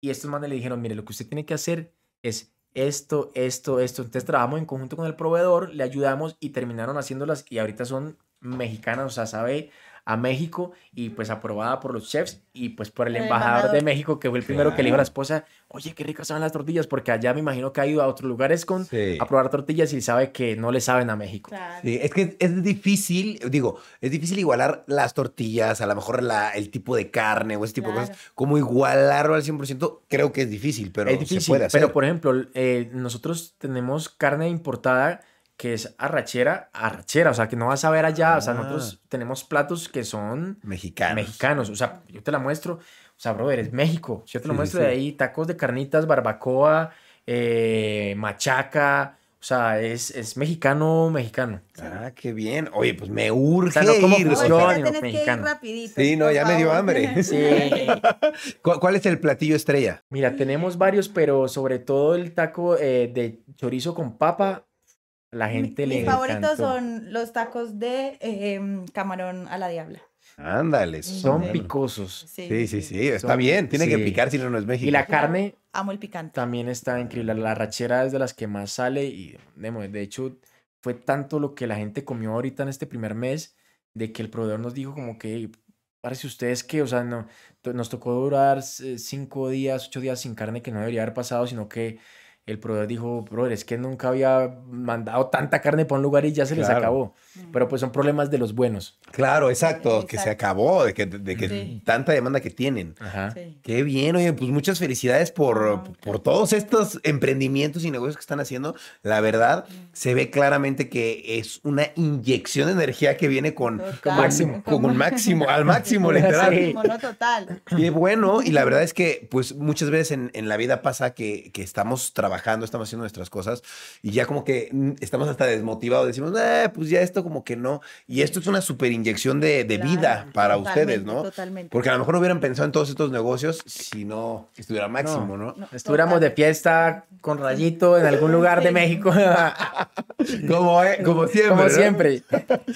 [0.00, 3.78] Y estos manes le dijeron, mire, lo que usted tiene que hacer es esto, esto,
[3.78, 4.02] esto.
[4.02, 8.18] Entonces trabajamos en conjunto con el proveedor, le ayudamos y terminaron haciéndolas y ahorita son
[8.40, 9.70] mexicanas, o sea, sabe
[10.06, 13.80] a México y pues aprobada por los chefs y pues por el El embajador de.
[13.82, 16.42] México que fue el primero que le dijo a la esposa, oye, qué ricas saben
[16.42, 19.16] las tortillas, porque allá me imagino que ha ido a otros lugares con Sí.
[19.20, 21.50] a probar tortillas y sabe que no le saben a México.
[21.50, 21.80] Claro.
[21.82, 26.50] Sí, es que es difícil, digo, es difícil igualar las tortillas, a lo mejor la,
[26.50, 28.16] el tipo de carne o ese tipo de cosas.
[28.34, 31.80] Como igualarlo al 100%, creo que es difícil, pero es difícil, se puede hacer.
[31.80, 35.20] pero por ejemplo, eh, nosotros tenemos carne importada
[35.56, 38.56] que es arrachera, arrachera, o sea, que no vas a ver allá, o sea, Ah.
[38.56, 41.14] nosotros tenemos platos que son Mexicanos.
[41.16, 42.80] mexicanos, o sea, yo te la muestro, o
[43.20, 44.86] sea, brother, es México, si yo te lo Sí, muestro sí.
[44.86, 46.90] de ahí, tacos de carnitas, barbacoa,
[47.26, 51.60] eh, machaca, o sea, es, es mexicano, mexicano.
[51.78, 52.70] Ah, qué bien.
[52.72, 54.26] Oye, pues me urge no como ir.
[54.26, 54.76] Oye, fusión, ya oye.
[54.76, 55.92] sino tenés que ir rapidito.
[56.00, 57.14] Sí, no, ya me dio hambre.
[57.22, 57.38] Sí.
[58.62, 60.02] ¿Cuál, cuál es el platillo estrella?
[60.08, 64.64] Mira, tenemos varios, pero sobre todo el taco eh, de chorizo con papa,
[65.34, 68.60] la gente le Mis favoritos son los tacos de eh,
[68.92, 70.00] camarón a la diabla.
[70.36, 71.02] Ándale.
[71.02, 71.50] Son Sí.
[71.52, 72.26] picosos.
[72.28, 73.08] Sí, sí, sí.
[73.08, 73.68] Está Son- bien.
[73.68, 74.88] Tiene que picar si no, no es México.
[74.88, 76.32] Y la carne Amo el picante.
[76.34, 77.34] también está increíble.
[77.34, 80.38] La rachera es de las que más sale y de hecho
[80.80, 83.56] fue tanto lo que la gente comió ahorita en este primer mes
[83.94, 85.50] de que el proveedor nos dijo como que
[86.00, 87.26] parece ustedes que, o sea, no,
[87.72, 91.46] nos tocó durar eh, cinco días, ocho días sin carne que no debería haber pasado,
[91.46, 91.98] sino que
[92.46, 96.32] el proveedor dijo, brother, es que nunca había mandado tanta carne para un lugar y
[96.32, 96.78] ya se les Claro.
[96.80, 97.14] acabó.
[97.52, 98.98] Pero pues son problemas de los buenos.
[99.10, 100.44] Claro, exacto, que se Exacto.
[100.46, 101.82] acabó, de que, de que Sí.
[101.84, 102.94] tanta demanda que tienen.
[103.00, 103.30] Ajá.
[103.32, 103.58] Sí.
[103.62, 108.20] Qué bien, oye, pues muchas felicidades por, No, por todos estos emprendimientos y negocios que
[108.20, 108.74] están haciendo.
[109.02, 114.16] La verdad, se ve claramente que es una inyección de energía que viene con, Total.
[114.18, 114.62] máximo.
[114.64, 116.54] con un máximo, al máximo, literal.
[116.54, 116.74] Sí.
[116.74, 117.62] Máximo, no total.
[117.76, 121.14] Qué bueno, y la verdad es que, pues, muchas veces en, en la vida pasa
[121.14, 123.62] que, que estamos trabajando, estamos haciendo nuestras cosas,
[124.02, 127.56] y ya como que mm, estamos hasta desmotivados, decimos, eh, pues ya esto como que
[127.56, 127.80] no.
[128.06, 131.22] Y esto es una super inyección de, de Claro, vida para totalmente, ustedes, ¿no?
[131.22, 131.70] Totalmente.
[131.70, 135.36] Porque a lo mejor no hubieran pensado en todos estos negocios si no estuviera máximo,
[135.36, 135.54] ¿no?
[135.56, 136.36] No, Estuviéramos de total.
[136.36, 138.72] fiesta con rayito en algún lugar de.
[138.72, 139.10] México.
[140.48, 141.48] Como, eh, como siempre.
[141.48, 141.70] Como ¿no?
[141.70, 142.22] siempre.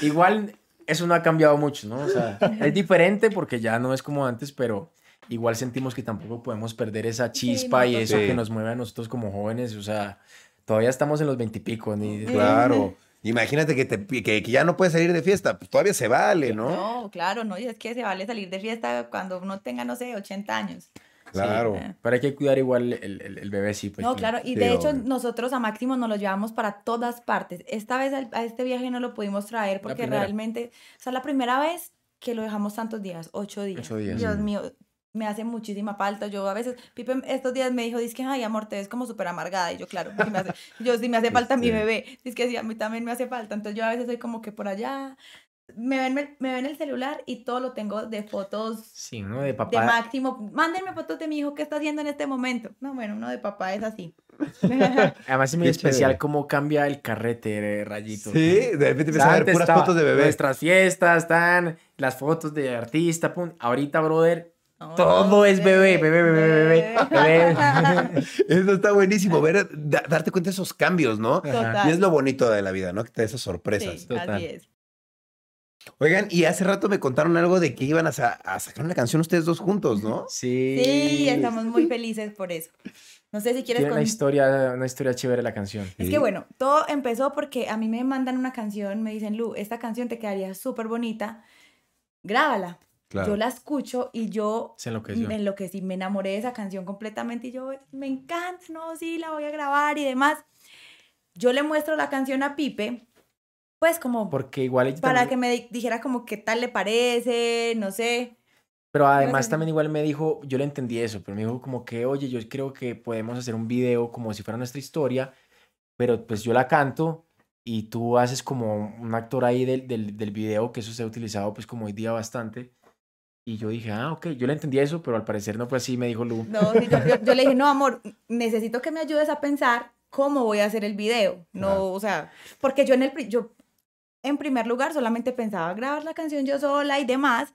[0.02, 0.54] Igual
[0.86, 2.00] eso no ha cambiado mucho, ¿no?
[2.00, 4.90] O sea, es diferente porque ya no es como antes, pero
[5.28, 8.26] igual sentimos que tampoco podemos perder esa chispa no, y eso total.
[8.28, 9.74] que nos mueve a nosotros como jóvenes.
[9.76, 10.18] O sea,
[10.64, 11.96] todavía estamos en los veintipico.
[11.96, 12.24] Ni...
[12.24, 12.96] Claro.
[13.22, 16.54] Imagínate que, te, que, que ya no puedes salir de fiesta, pues todavía se vale,
[16.54, 16.70] ¿no?
[16.70, 19.96] No, claro, no, y es que se vale salir de fiesta cuando uno tenga, no
[19.96, 20.90] sé, 80 años.
[21.32, 21.76] Claro.
[21.78, 21.94] Sí.
[22.00, 23.90] Pero hay que cuidar igual el, el, el bebé, sí.
[23.90, 27.20] Pues, No, claro, y Sí, de hecho nosotros a Máximo nos lo llevamos para todas
[27.20, 27.64] partes.
[27.66, 31.20] Esta vez al- a este viaje no lo pudimos traer porque realmente, o sea, la
[31.22, 33.80] primera vez que lo dejamos tantos días, ocho días.
[33.80, 34.18] Ocho días.
[34.18, 34.72] Dios mío,
[35.12, 36.26] me hace muchísima falta.
[36.26, 39.06] Yo a veces, Pipe estos días me dijo, dice que, ay, amor, te ves como
[39.06, 39.72] súper amargada.
[39.72, 41.72] Y yo, claro, me hace, yo sí me hace falta mi Sí.
[41.72, 42.04] bebé.
[42.24, 43.54] Dice que sí, a mí también me hace falta.
[43.54, 45.16] Entonces yo a veces soy como que por allá,
[45.76, 49.48] me ven, me ven el celular y todo lo tengo de fotos Sí, uno de
[49.48, 49.84] de papá.
[49.84, 50.48] máximo.
[50.52, 52.70] Mándenme fotos de mi hijo, ¿qué está haciendo en este momento?
[52.80, 54.14] No, bueno, uno de papá es así.
[55.26, 56.18] Además es muy Qué especial chévere.
[56.18, 58.30] cómo cambia el carrete, eh, Rayito.
[58.30, 60.22] Sí, de repente empiezas a ver puras fotos de bebé.
[60.22, 63.52] Nuestras fiestas están, las fotos de artista, pum.
[63.58, 64.54] Ahorita, brother,
[64.96, 68.22] Todo es bebé, bebé, bebé, bebé, bebé.
[68.48, 71.42] Eso está buenísimo, ver, da- darte cuenta de esos cambios, ¿no?
[71.42, 71.88] Total.
[71.88, 73.02] Y es lo bonito de la vida, ¿no?
[73.02, 74.02] Que te da esas sorpresas.
[74.02, 74.30] Sí, Total.
[74.30, 74.68] así es.
[75.98, 78.94] Oigan, y hace rato me contaron algo de que iban a, sa- a sacar una
[78.94, 80.26] canción ustedes dos juntos, ¿no?
[80.28, 80.80] Sí.
[80.84, 82.70] Sí, estamos muy felices por eso.
[83.32, 84.02] No sé si quieres Tiene una con...
[84.02, 85.84] historia, una historia chévere la canción.
[85.98, 86.10] Es Sí.
[86.12, 89.78] que bueno, todo empezó porque a mí me mandan una canción, me dicen, Lu, esta
[89.78, 91.42] canción te quedaría súper bonita,
[92.22, 92.78] grábala.
[93.10, 95.26] Yo la escucho y yo Se enloqueció.
[95.28, 99.30] me enloquecí, me enamoré de esa canción completamente y yo, me encanta, no, sí, la
[99.30, 100.44] voy a grabar y demás.
[101.34, 103.06] Yo le muestro la canción a Pipe,
[103.78, 107.74] pues como Porque igual para también- que me di- dijera como qué tal le parece,
[107.76, 108.36] no sé.
[108.90, 112.06] Pero además también igual me dijo, yo le entendí eso, pero me dijo como que,
[112.06, 115.32] oye, yo creo que podemos hacer un video como si fuera nuestra historia,
[115.96, 117.26] pero pues yo la canto
[117.64, 121.06] y tú haces como un actor ahí del, del, del video, que eso se ha
[121.06, 122.72] utilizado pues como hoy día bastante.
[123.48, 125.96] Y yo dije, ah, ok, yo le entendí eso, pero al parecer no fue así,
[125.96, 126.44] me dijo Lu.
[126.50, 129.92] No, sí, yo, yo- yo le dije, no, amor, necesito que me ayudes a pensar
[130.10, 131.46] cómo voy a hacer el video.
[131.54, 131.92] No, Claro.
[131.92, 132.30] o sea,
[132.60, 133.52] porque yo en el, yo
[134.22, 137.54] en primer lugar solamente pensaba grabar la canción yo sola y demás,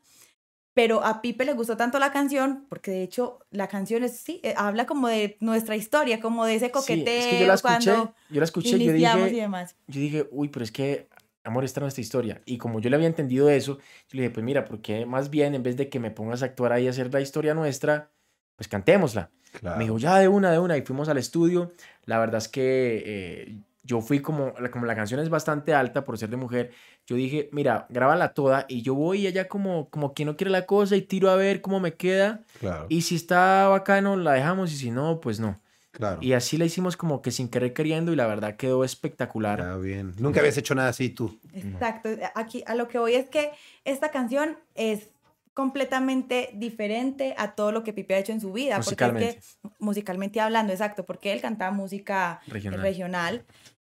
[0.74, 4.40] pero a Pipe le gustó tanto la canción, porque de hecho la canción es, sí,
[4.42, 7.54] eh, habla como de nuestra historia, como de ese Sí, coqueteo, es que yo la
[7.54, 9.76] escuché, cuando yo la escuché, yo iniciamos y dije, demás.
[9.86, 11.08] yo dije, uy, pero es que,
[11.44, 12.42] amor, esta es nuestra historia.
[12.46, 15.56] Y como yo le había entendido eso, yo le dije, pues mira, porque más bien
[15.56, 18.12] en vez de que me pongas a actuar ahí a hacer la historia nuestra,
[18.56, 19.30] pues cantémosla.
[19.60, 19.78] Claro.
[19.78, 21.72] Me dijo, ya de una, de una, y fuimos al estudio.
[22.06, 26.18] La verdad es que eh, yo fui como, como la canción es bastante alta por
[26.18, 26.72] ser de mujer,
[27.06, 30.66] yo dije, mira, grábala toda y yo voy allá como, como quien no quiere la
[30.66, 32.44] cosa y tiro a ver cómo me queda.
[32.60, 32.86] Claro.
[32.90, 35.60] Y si está bacano, la dejamos y si no, pues no.
[35.94, 36.20] Claro.
[36.22, 39.60] Y así la hicimos como que sin querer queriendo y la verdad quedó espectacular.
[39.62, 40.14] Está bien.
[40.20, 41.40] Nunca habías hecho nada así tú.
[41.54, 42.10] Exacto.
[42.36, 43.52] Aquí a lo que voy es que
[43.86, 45.10] esta canción es
[45.54, 48.76] completamente diferente a todo lo que Pipe ha hecho en su vida.
[48.82, 49.40] Porque es Musicalmente.
[49.62, 52.82] que, musicalmente hablando, exacto, porque él cantaba música Regional.
[52.82, 53.46] regional.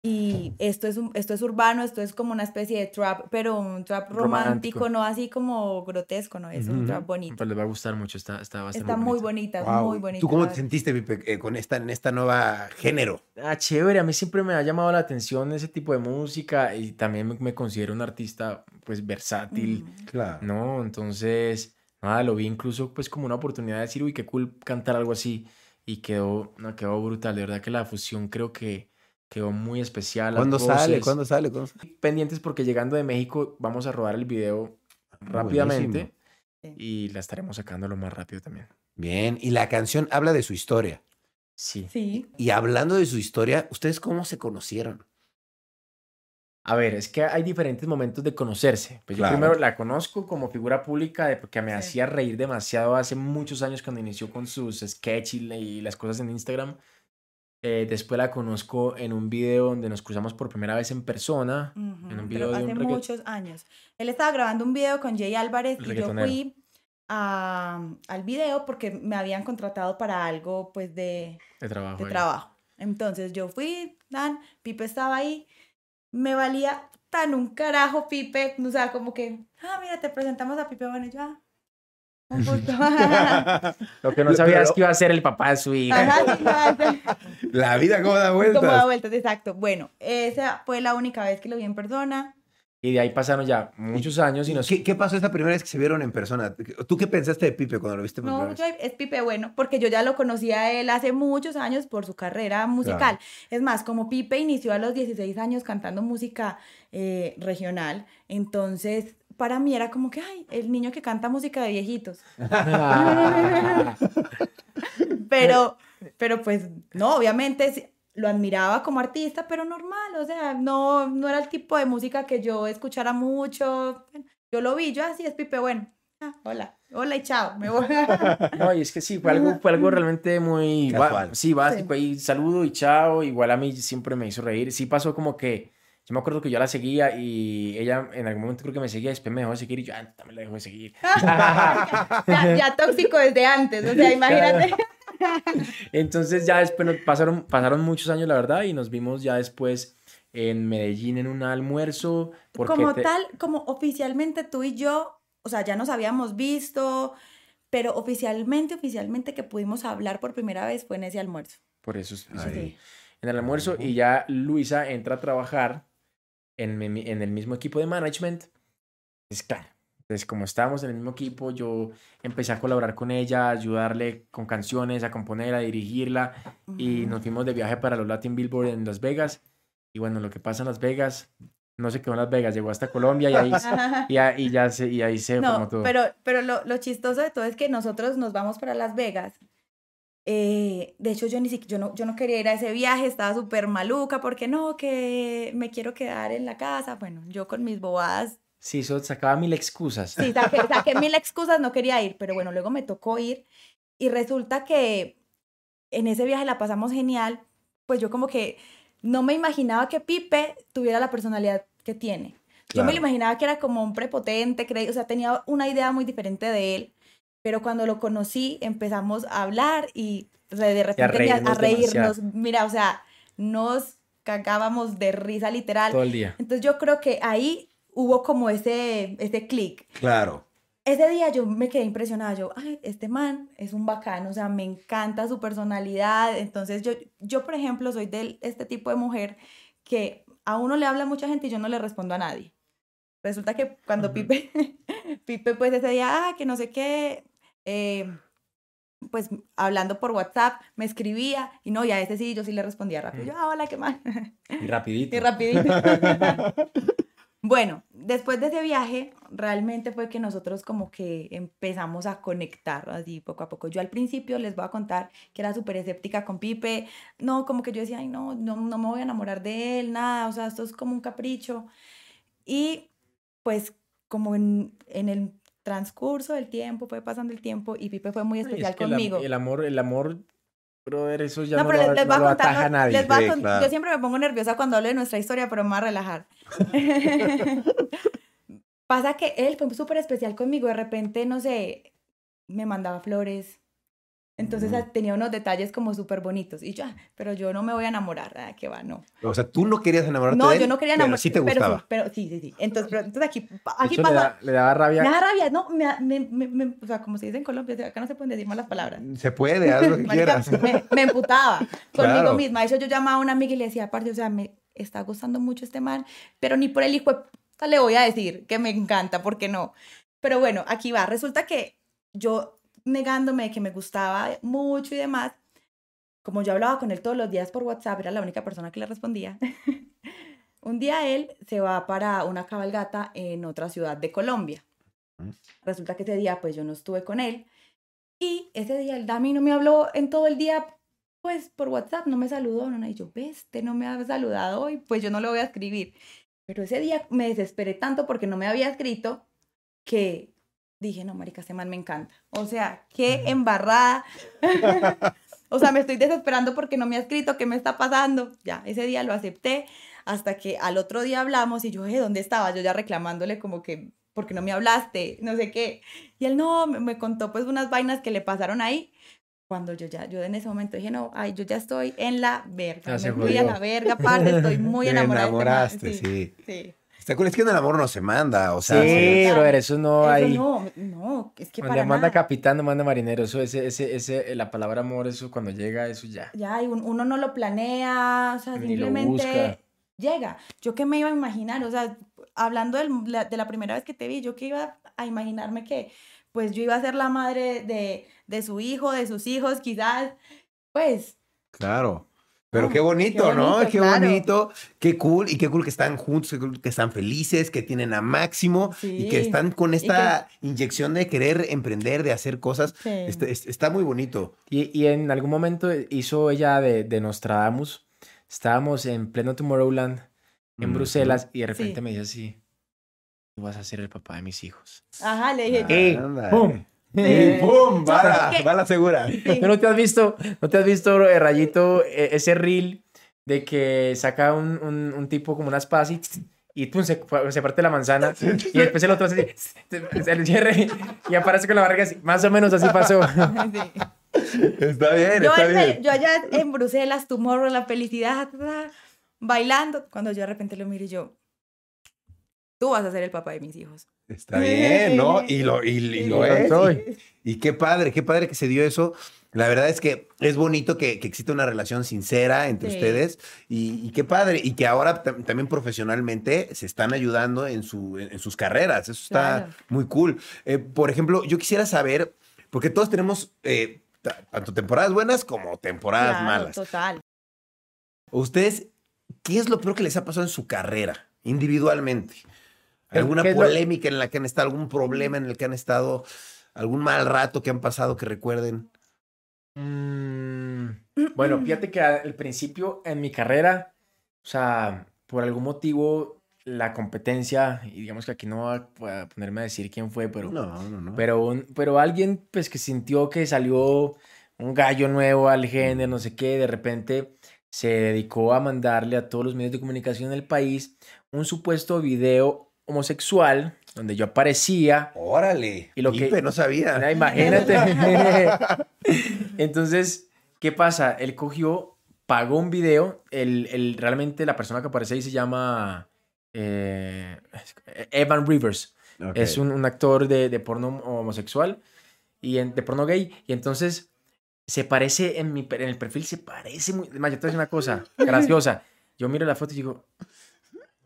[0.01, 3.59] Y esto es, un- esto es urbano, esto es como una especie de trap, pero
[3.59, 4.89] un trap romántico, Romántico.
[4.89, 7.35] no así como grotesco, no, es un trap bonito.
[7.35, 9.61] Pues les va a gustar mucho, está, está bastante Está muy bonita.
[9.63, 9.89] Wow.
[9.89, 10.21] muy bonita.
[10.21, 13.21] ¿Tú cómo te sentiste, Pipe, eh, con esta, en esta nueva género?
[13.43, 16.93] Ah, chévere, a mí siempre me ha llamado la atención ese tipo de música y
[16.93, 20.05] también me, me considero un artista pues versátil, Mm.
[20.05, 20.39] Claro.
[20.41, 20.81] ¿no?
[20.83, 24.95] Entonces, nada, lo vi incluso pues como una oportunidad de decir, uy, qué cool cantar
[24.95, 25.45] algo así
[25.85, 28.88] y quedó, no, quedó brutal, de verdad que la fusión creo que
[29.29, 30.33] quedó muy especial.
[30.33, 30.99] las ¿Cuándo sale?
[31.01, 31.49] ¿Cuándo sale?
[31.51, 31.89] ¿Cuándo sale?
[31.99, 34.77] Pendientes porque llegando de México vamos a rodar el video
[35.11, 36.13] Ah, rápidamente
[36.63, 38.67] y la estaremos sacando lo más rápido también.
[38.95, 39.37] Bien.
[39.41, 41.01] Y la canción habla de su historia.
[41.55, 41.87] Sí.
[41.91, 45.05] Sí, Y hablando de su historia, ¿ustedes cómo se conocieron?
[46.65, 49.01] A ver, es que hay diferentes momentos de conocerse.
[49.05, 49.35] Pues Claro.
[49.35, 51.77] yo primero la conozco como figura pública de, porque me Sí.
[51.77, 56.19] hacía reír demasiado hace muchos años cuando inició con sus sketches y, y las cosas
[56.19, 56.77] en Instagram.
[57.61, 61.73] Eh, después la conozco en un video donde nos cruzamos por primera vez en persona.
[61.75, 63.65] En un pero video de hace un muchos años.
[63.97, 66.63] Él estaba grabando un video con Jay Álvarez y yo fui
[67.09, 72.03] a- al video porque me habían contratado para algo pues de, de trabajo.
[72.03, 72.55] de trabajo.
[72.77, 75.45] Entonces yo fui, Dan, Pipe estaba ahí,
[76.11, 80.69] me valía tan un carajo Pipe, o sea, como que, ah, mira, te presentamos a
[80.69, 81.41] Pipe, bueno, yo, ah.
[84.03, 86.01] Lo que no sabía pero- es que iba a ser el papá de su hija.
[86.01, 87.01] Ajá, sí.
[87.51, 88.59] La vida cómo da vueltas.
[88.59, 89.53] Como da vueltas, exacto.
[89.55, 92.35] Bueno, esa fue la única vez que lo vi en persona.
[92.81, 94.65] Y de ahí pasaron ya muchos años y nos...
[94.65, 96.55] ¿Qué, qué pasó esta primera vez que se vieron en persona?
[96.87, 98.75] ¿Tú qué pensaste de Pipe cuando lo viste por No, primera yo- vez?
[98.79, 102.15] es Pipe bueno, porque yo ya lo conocía a él hace muchos años por su
[102.15, 103.19] carrera musical.
[103.49, 106.57] Es más, como Pipe inició a los 16 años cantando música
[106.93, 111.69] eh, regional, entonces para mí era como que, ay, el niño que canta música de
[111.69, 112.19] viejitos.
[115.29, 115.77] Pero,
[116.17, 121.29] pero pues, no, obviamente, sí, lo admiraba como artista, pero normal, o sea, no, no
[121.29, 124.05] era el tipo de música que yo escuchara mucho.
[124.51, 125.87] Yo lo vi, yo así es Pipe, bueno,
[126.19, 127.85] ah, hola, hola y chao, me voy.
[128.57, 131.35] No, y es que sí, fue algo, fue algo realmente muy, Casual.
[131.35, 135.13] sí, básico, ahí saludo y chao, igual a mí siempre me hizo reír, sí pasó
[135.13, 135.71] como que,
[136.09, 138.89] yo me acuerdo que yo la seguía y ella en algún momento creo que me
[138.89, 140.95] seguía, después me dejó de seguir y yo, ah, también la dejo de seguir.
[141.21, 144.73] ya, ya tóxico desde antes, o sea, imagínate.
[145.91, 149.99] Entonces ya después nos pasaron, pasaron muchos años, la verdad, y nos vimos ya después
[150.33, 152.31] en Medellín en un almuerzo.
[152.53, 157.13] Como te- tal, como oficialmente tú y yo, o sea, ya nos habíamos visto,
[157.69, 161.59] pero oficialmente, oficialmente que pudimos hablar por primera vez fue en ese almuerzo.
[161.81, 162.77] Por eso, fue
[163.21, 165.88] en el almuerzo y ya Luisa entra a trabajar
[166.63, 168.43] en, en el mismo equipo de management.
[169.31, 169.67] Es claro.
[170.01, 171.91] Entonces, como estábamos en el mismo equipo, yo
[172.23, 176.33] empecé a colaborar con ella, ayudarle con canciones, a componer, a dirigirla.
[176.77, 179.43] Y nos fuimos de viaje para los Latin Billboard en Las Vegas.
[179.93, 181.31] Y bueno, lo que pasa en Las Vegas,
[181.77, 183.51] no se quedó en Las Vegas, llegó hasta Colombia y ahí,
[184.09, 185.83] y, a- y ya se, y ahí se formó No, todo.
[185.83, 189.39] pero, pero lo, lo chistoso de todo es que nosotros nos vamos para Las Vegas.
[190.31, 193.07] Eh, de hecho, yo ni siquiera, yo no, yo no quería ir a ese viaje,
[193.07, 196.95] estaba súper maluca, porque no, que me quiero quedar en la casa.
[196.95, 200.11] Bueno, yo con mis bobadas, Sí, eso sacaba mil excusas.
[200.11, 203.47] sí, saqué, saqué mil excusas, no quería ir, pero bueno, luego me tocó ir
[203.97, 205.17] y resulta que
[205.91, 207.41] en ese viaje la pasamos genial,
[207.87, 208.57] pues yo como que
[209.01, 212.35] no me imaginaba que Pipe tuviera la personalidad que tiene.
[212.71, 215.91] Yo me lo imaginaba que era como un prepotente, cre- o sea, tenía una idea
[215.91, 216.93] muy diferente de él,
[217.41, 221.53] pero cuando lo conocí empezamos a hablar y o sea, de repente ni a, a
[221.53, 221.93] reírnos reírnos.
[221.93, 222.31] demasiado.
[222.33, 223.03] Mira, o sea,
[223.37, 225.91] nos cagábamos de risa literal.
[225.91, 226.35] Todo el día.
[226.37, 229.87] Entonces yo creo que ahí hubo como ese, ese clic.
[229.99, 230.45] Claro.
[230.85, 234.49] Ese día yo me quedé impresionada, yo, ay, este man es un bacano, o sea,
[234.49, 239.37] me encanta su personalidad, entonces yo, yo por ejemplo, soy de este tipo de mujer
[239.83, 242.55] que a uno le habla mucha gente y yo no le respondo a nadie.
[243.21, 244.15] Resulta que cuando Ujú.
[244.15, 244.51] Pipe,
[245.25, 247.28] Pipe pues ese día, ah, que no sé qué,
[247.65, 248.09] eh,
[249.11, 252.63] pues hablando por WhatsApp, me escribía y no, y a ese sí, yo sí le
[252.63, 253.97] respondía rápido, yo, ah, hola, ¿qué más?
[254.49, 255.15] Y rapidito.
[255.15, 255.73] Y rapidito.
[257.41, 263.21] bueno, después de ese viaje, realmente fue que nosotros como que empezamos a conectar así
[263.21, 263.69] poco a poco.
[263.69, 266.87] Yo al principio les voy a contar que era súper escéptica con Pipe.
[267.17, 269.93] No, como que yo decía, ay, no, no, no me voy a enamorar de él,
[269.93, 271.67] nada, o sea, esto es como un capricho.
[272.45, 272.89] Y
[273.43, 273.73] pues
[274.09, 275.38] como en, en el
[275.69, 279.17] transcurso del tiempo, fue pasando el tiempo y Pipe fue muy es especial que conmigo.
[279.17, 280.17] El, amor, el amor,
[280.85, 282.65] brother, eso ya No, no, pero lo, les, les no voy a lo contar, ataja
[282.65, 282.91] a nadie.
[282.93, 283.63] les voy a Sí, con- claro.
[283.65, 286.27] yo siempre me pongo nerviosa cuando hablo de nuestra historia, pero me voy a relajar.
[288.87, 291.93] Pasa que él fue súper especial conmigo, de repente, no sé,
[292.47, 293.59] me mandaba flores,
[294.39, 297.85] entonces tenía unos detalles como súper bonitos, y yo, ah, pero yo no me voy
[297.85, 299.03] a enamorar, ah, que va, no.
[299.21, 300.61] O sea, tú no querías enamorarte No, de él.
[300.61, 301.77] yo no quería pero enamorar, sí te pero gustaba.
[301.79, 302.53] sí, pero sí, sí, sí.
[302.57, 303.47] Entonces, pero, entonces aquí,
[303.77, 305.03] aquí hecho, le, pasa, da- le daba rabia.
[305.03, 307.99] me da rabia, no, me, me, me, o sea, como se dice en Colombia, acá
[308.01, 309.01] no se pueden decir malas palabras.
[309.17, 310.49] Se puede, haz lo que quieras.
[310.51, 312.33] me, emputaba conmigo Claro.
[312.35, 312.63] misma.
[312.63, 315.39] Hecho, yo llamaba a una amiga y le decía, aparte, o sea, me está gustando
[315.39, 316.05] mucho este man,
[316.39, 319.73] pero ni por el hijo de le voy a decir que me encanta, porque no.
[320.21, 321.05] Pero bueno, aquí va.
[321.05, 321.77] Resulta que
[322.13, 325.33] yo negándome que me gustaba mucho y demás,
[326.21, 328.79] como yo hablaba con él todos los días por WhatsApp, era la única persona que
[328.79, 329.39] le respondía.
[330.61, 334.63] Un día él se va para una cabalgata en otra ciudad de Colombia.
[335.17, 335.29] Mm.
[335.63, 337.45] Resulta que ese día pues yo no estuve con él
[338.19, 340.75] y ese día el Dami no me habló en todo el día
[341.21, 344.61] pues por WhatsApp, no me saludó, no, y yo, ves, este no me ha saludado
[344.61, 345.93] hoy, pues yo no lo voy a escribir.
[346.45, 349.25] Pero ese día me desesperé tanto porque no me había escrito
[349.83, 350.33] que
[350.79, 352.13] dije, no, marica, ese man me encanta.
[352.29, 354.05] O sea, qué embarrada.
[355.49, 358.31] o sea, me estoy desesperando porque no me ha escrito, ¿qué me está pasando?
[358.43, 359.65] Ya, ese día lo acepté
[360.05, 362.53] hasta que al otro día hablamos y yo, eh, ¿dónde estaba?
[362.55, 365.19] Yo ya reclamándole como que, ¿por qué no me hablaste?
[365.21, 365.81] No sé qué.
[366.17, 368.91] Y él no, me, me contó pues unas vainas que le pasaron ahí.
[369.47, 372.43] Cuando yo ya, yo en ese momento dije, no, ay, yo ya estoy en la
[372.47, 372.97] verga.
[372.97, 375.67] Ya me fui a la verga, parce, estoy muy Te enamorada.
[375.67, 375.93] de este man".
[375.93, 376.33] enamoraste, sí.
[376.45, 376.75] sí.
[376.99, 379.55] Está cool, Es que en el amor no se manda, o sea, sí, se- brother,
[379.55, 380.37] eso no Eso hay.
[380.37, 382.11] no, no, es que Donde para manda nada.
[382.11, 383.23] capitán, no manda marinero.
[383.23, 386.29] Eso, ese, ese, ese, la palabra amor, eso cuando llega, eso ya.
[386.33, 389.59] Ya, y un- uno no lo planea, o sea, Ni lo simplemente
[389.97, 390.37] llega.
[390.61, 391.97] Yo qué me iba a imaginar, o sea,
[392.35, 395.63] hablando del- la- de la primera vez que te vi, yo que iba a imaginarme
[395.63, 395.91] que,
[396.31, 400.11] pues, yo iba a ser la madre de, de su hijo, de sus hijos, quizás,
[400.73, 401.17] pues,
[401.51, 402.05] Claro.
[402.51, 403.51] Pero No, qué bonito, qué ¿no?
[403.53, 404.07] bonito, Qué claro.
[404.07, 407.61] bonito, qué cool, y qué cool que están juntos, qué cool que están felices, que
[407.61, 412.39] tienen a máximo y que Sí, están con esta inyección de querer emprender, de hacer
[412.39, 412.73] cosas.
[412.81, 412.89] sí.
[412.89, 414.35] Está, es- está muy bonito.
[414.49, 417.85] Y, y en algún momento hizo ella de, de Nostradamus,
[418.27, 419.99] estábamos en pleno Tomorrowland
[420.59, 420.75] en Ujú.
[420.79, 421.81] Bruselas y de repente Sí.
[421.81, 422.41] me dice así,
[423.35, 424.83] tú vas a ser el papá de mis hijos.
[425.01, 425.99] Ajá, le dije.
[426.31, 426.65] ¡Pum!
[426.93, 427.79] Y ¡Pum!
[427.79, 429.07] Yo Bala, bala segura.
[429.07, 429.21] sí.
[429.39, 432.83] ¿Tú no te has visto, no te has visto, eh, Rayito, eh, ese reel
[433.25, 436.01] de que saca un, un, un tipo como una espada así,
[436.55, 440.25] y pum, se, se parte la manzana y después el otro hace así, se le
[440.25, 440.67] cierre
[441.07, 441.97] y aparece con la barriga así.
[442.01, 443.01] Más o menos así pasó.
[444.23, 444.55] Sí.
[444.59, 445.83] Está bien, Yo, está en- bien.
[445.83, 448.29] yo allá en Bruselas, Tomorrow, la felicidad,
[449.19, 451.13] bailando, cuando yo de repente lo miro y yo,
[452.59, 453.87] tú vas a ser el papá de mis hijos.
[454.07, 455.23] Está bien, ¿no?
[455.27, 456.49] Y lo, y, y lo Lo es.
[456.49, 456.97] soy.
[457.23, 458.93] Y qué padre, qué padre que se dio eso.
[459.31, 462.77] La verdad es que es bonito que, que exista una relación sincera entre Sí.
[462.77, 464.41] ustedes y, y qué padre.
[464.43, 468.89] Y que ahora tam- también profesionalmente se están ayudando en, su, en, en sus carreras.
[468.89, 469.53] Eso está Claro.
[469.69, 470.19] muy cool.
[470.45, 472.15] Eh, por ejemplo, yo quisiera saber,
[472.49, 476.55] porque todos tenemos eh, ta- tanto temporadas buenas como temporadas Claro, malas.
[476.55, 476.99] Total.
[478.11, 478.67] ¿Ustedes
[479.21, 482.15] qué es lo peor que les ha pasado en su carrera, individualmente?
[482.91, 486.03] ¿Qué- ¿Alguna polémica en la que han estado, algún problema en el que han estado,
[486.53, 488.69] algún mal rato que han pasado que recuerden?
[489.55, 490.69] Mm,
[491.15, 493.73] bueno, fíjate que al principio en mi carrera,
[494.23, 499.41] o sea, por algún motivo, la competencia, y digamos que aquí no voy a ponerme
[499.41, 500.95] a decir quién fue, pero, No, no, no.
[500.95, 503.95] pero, un- pero alguien pues que sintió que salió
[504.37, 507.17] un gallo nuevo al género, no sé qué, de repente
[507.51, 510.77] se dedicó a mandarle a todos los medios de comunicación del país
[511.11, 515.71] un supuesto video homosexual donde yo aparecía Órale.
[515.75, 516.91] Y lo que- Pipe, no sabía.
[516.91, 517.55] Imagínate.
[519.37, 520.09] Entonces,
[520.39, 520.91] ¿qué pasa?
[520.93, 523.03] Él cogió, pagó un video.
[523.11, 525.87] El, el- realmente la persona que aparece ahí se llama
[526.33, 527.17] eh,
[527.91, 528.75] Evan Rivers.
[529.15, 531.59] Es un, un actor de, de porno homosexual
[532.21, 533.11] y en- de porno gay.
[533.27, 533.89] Y entonces
[534.45, 536.87] se parece en, mi, en el perfil, se parece muy.
[536.89, 538.63] Además, yo te voy a decir una cosa graciosa.
[538.97, 540.07] Yo miro la foto y digo, "No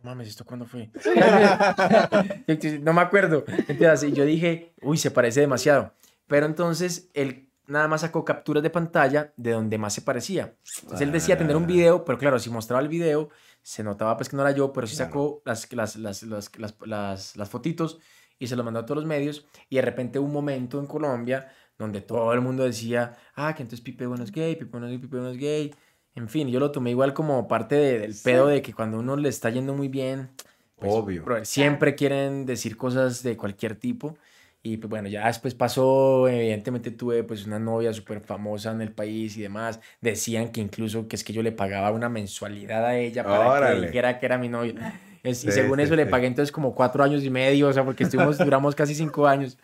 [0.03, 0.91] mames, ¿esto cuándo fue?
[2.81, 3.45] no me acuerdo.
[3.67, 5.93] Entonces, y yo dije, uy, se parece demasiado.
[6.27, 10.55] Pero entonces él nada más sacó capturas de pantalla de donde más se parecía.
[10.81, 13.29] Entonces él decía tener un video, pero claro, si mostraba el video,
[13.61, 16.75] se notaba pues que no era yo, pero sí sacó las, las, las, las, las,
[16.85, 17.99] las, las fotitos
[18.37, 19.47] y se lo mandó a todos los medios.
[19.69, 21.47] Y de repente hubo un momento en Colombia
[21.77, 24.91] donde todo el mundo decía, ah, que entonces Pipe bueno es gay, Pipe bueno es
[24.91, 25.73] gay, Pipe bueno es gay.
[26.15, 29.15] En fin, yo lo tomé igual como parte de- del pedo de que cuando uno
[29.17, 30.29] le está yendo muy bien,
[30.75, 31.23] pues, Obvio.
[31.23, 34.17] brother, siempre quieren decir cosas de cualquier tipo.
[34.65, 38.93] Y pues bueno, ya después pasó, evidentemente tuve pues una novia súper famosa en el
[38.93, 39.81] país y demás.
[39.99, 43.75] Decían que incluso que es que yo le pagaba una mensualidad a ella para Órale.
[43.81, 44.99] que dijera que era mi novia.
[45.21, 46.11] Y Sí, según sí, eso le sí.
[46.11, 49.57] pagué entonces como cuatro años y medio, o sea, porque estuvimos, duramos casi cinco años.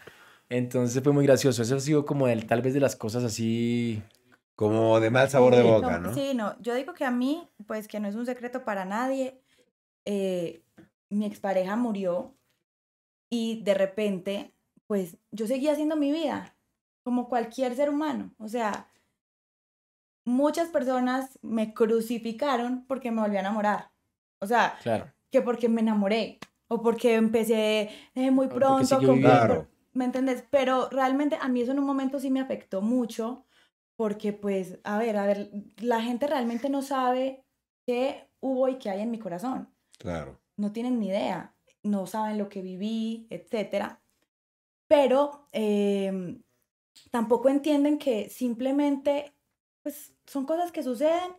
[0.49, 1.61] Entonces fue muy gracioso.
[1.61, 4.01] Eso ha sido como del, tal vez de las cosas así.
[4.59, 6.13] Como de mal sabor de Sí, boca, no, ¿no?
[6.13, 9.41] Sí, no, yo digo que a mí, pues que no es un secreto para nadie,
[10.03, 10.61] eh,
[11.09, 12.35] mi expareja murió
[13.29, 14.53] y de repente,
[14.85, 16.57] pues yo seguía haciendo mi vida,
[17.03, 18.33] como cualquier ser humano.
[18.37, 18.89] O sea,
[20.25, 23.91] muchas personas me crucificaron porque me volví a enamorar.
[24.39, 25.05] O sea, Claro.
[25.31, 26.37] que porque me enamoré
[26.67, 28.97] o porque empecé eh, muy porque pronto.
[28.97, 29.21] con-.
[29.21, 29.67] Claro.
[29.93, 30.43] ¿Me entendés?
[30.51, 33.45] Pero realmente a mí eso en un momento sí me afectó mucho
[33.99, 37.43] porque pues, a ver, a ver, la gente realmente no sabe
[37.85, 39.75] qué hubo y qué hay en mi corazón.
[39.97, 40.39] Claro.
[40.55, 44.01] No tienen ni idea, no saben lo que viví, etcétera.
[44.87, 46.41] Pero em,
[47.11, 49.35] tampoco entienden que simplemente,
[49.83, 51.33] pues, son cosas que suceden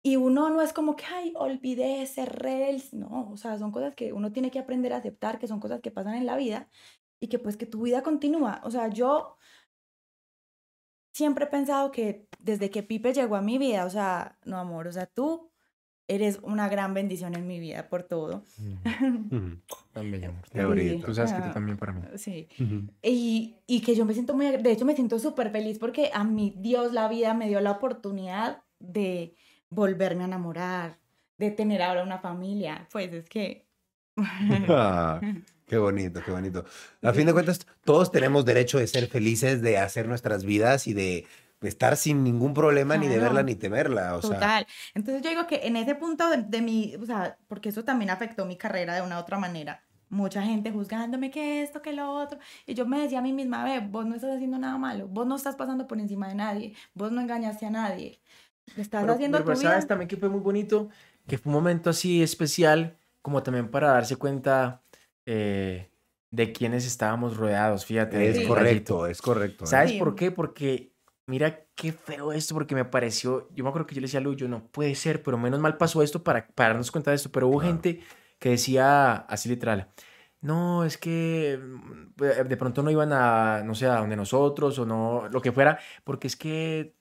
[0.00, 2.80] y uno no es como que, ay, olvidé, cerré el...
[2.92, 5.80] No, o sea, son cosas que uno tiene que aprender a aceptar, que son cosas
[5.80, 6.70] que pasan en la vida
[7.18, 8.60] y que pues que tu vida continúa.
[8.62, 9.37] O sea, yo
[11.18, 14.86] siempre he pensado que desde que Pipe llegó a mi vida, o sea, no amor,
[14.86, 15.50] o sea, tú
[16.06, 18.44] eres una gran bendición en mi vida por todo.
[19.92, 20.42] También, amor.
[20.52, 21.06] Qué bonito.
[21.06, 21.52] Tú sabes que tú Ah.
[21.52, 22.02] también para mí.
[22.16, 22.48] Sí.
[23.02, 26.22] Y, y que yo me siento muy, de hecho me siento súper feliz porque a
[26.24, 29.34] mí Dios la vida me dio la oportunidad de
[29.70, 30.98] volverme a enamorar,
[31.36, 32.86] de tener ahora una familia.
[32.92, 33.66] Pues es que...
[35.68, 36.64] Qué bonito, qué bonito.
[37.02, 40.94] A fin de cuentas, todos tenemos derecho de ser felices, de hacer nuestras vidas y
[40.94, 41.26] de
[41.60, 43.34] estar sin ningún problema, ni de Claro.
[43.34, 44.14] verla ni temerla.
[44.16, 44.66] O sea, Total.
[44.94, 48.10] Entonces yo digo que en ese punto de, de mi, o sea, porque eso también
[48.10, 49.82] afectó mi carrera de una u otra manera.
[50.08, 52.38] Mucha gente juzgándome que esto, que lo otro.
[52.64, 55.26] Y yo me decía a mí misma, ve, vos no estás haciendo nada malo, vos
[55.26, 58.20] no estás pasando por encima de nadie, vos no engañaste a nadie.
[58.76, 59.88] Estás Pero- haciendo pero tu sabes vida.
[59.88, 60.88] también que fue muy bonito,
[61.26, 64.80] que fue un momento así especial, como también para darse cuenta
[65.30, 65.90] eh,
[66.30, 68.30] de quienes estábamos rodeados, fíjate.
[68.30, 69.64] es correcto, es correcto.
[69.64, 69.66] ¿eh?
[69.68, 69.98] ¿Sabes Sí.
[69.98, 70.30] por qué?
[70.30, 70.92] Porque
[71.26, 74.22] mira qué feo esto, porque me pareció, yo me acuerdo que yo le decía a
[74.22, 77.16] Lu, yo no puede ser, pero menos mal pasó esto para, para darnos cuenta de
[77.16, 78.00] esto, pero hubo gente
[78.38, 79.90] que decía así literal,
[80.40, 82.14] no, es que mm,
[82.48, 85.78] de pronto no iban a, no sé, a donde nosotros o no, lo que fuera,
[86.04, 86.94] porque es que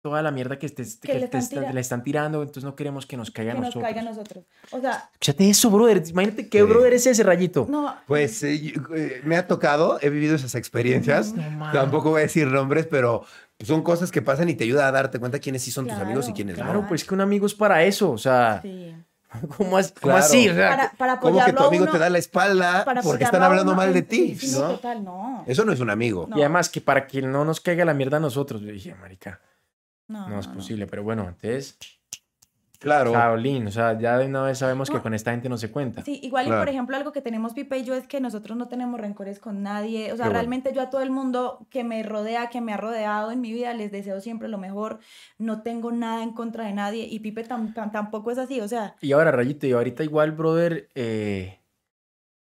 [0.00, 3.16] toda la mierda que, te, que, le, están le, están tirando, entonces no queremos que
[3.16, 3.74] nos caiga a nosotros.
[3.74, 4.44] Que nos caiga a nosotros.
[4.70, 5.10] O sea...
[5.12, 6.02] Escúchate eso, brother.
[6.08, 7.66] Imagínate qué brother es ese rayito.
[7.68, 7.94] No.
[8.06, 11.34] Pues eh, eh, me ha tocado, he vivido esas experiencias.
[11.72, 13.24] Tampoco voy a decir nombres, pero
[13.60, 16.28] son cosas que pasan y te ayuda a darte cuenta quiénes sí son tus amigos
[16.28, 16.64] y quiénes no.
[16.64, 18.60] Claro, pues que un amigo es para eso, o sea...
[18.62, 18.94] Sí.
[19.58, 20.48] ¿Cómo, así?
[20.48, 24.00] para, para ¿Cómo que tu amigo te da la espalda porque están hablando mal de
[24.00, 24.38] ti?
[24.52, 24.70] ¿no?
[24.70, 25.44] Total, no.
[25.46, 26.28] Eso no es un amigo.
[26.34, 29.40] Y además que para que no nos caiga la mierda a nosotros, yo dije, marica,
[30.08, 30.86] no, es posible.
[30.86, 31.78] Pero bueno, entonces
[32.78, 33.12] Claro.
[33.12, 36.04] Shaolin, o sea, ya de una vez sabemos que con esta gente no se cuenta.
[36.04, 38.68] Sí, igual y por ejemplo algo que tenemos Pipe y yo es que nosotros no
[38.68, 42.50] tenemos rencores con nadie, o sea, realmente yo a todo el mundo que me rodea,
[42.50, 45.00] que me ha rodeado en mi vida, les deseo siempre lo mejor,
[45.38, 48.94] no tengo nada en contra de nadie y Pipe tampoco es así, o sea.
[49.00, 51.58] Y ahora, Rayito, y ahorita igual, brother, eh,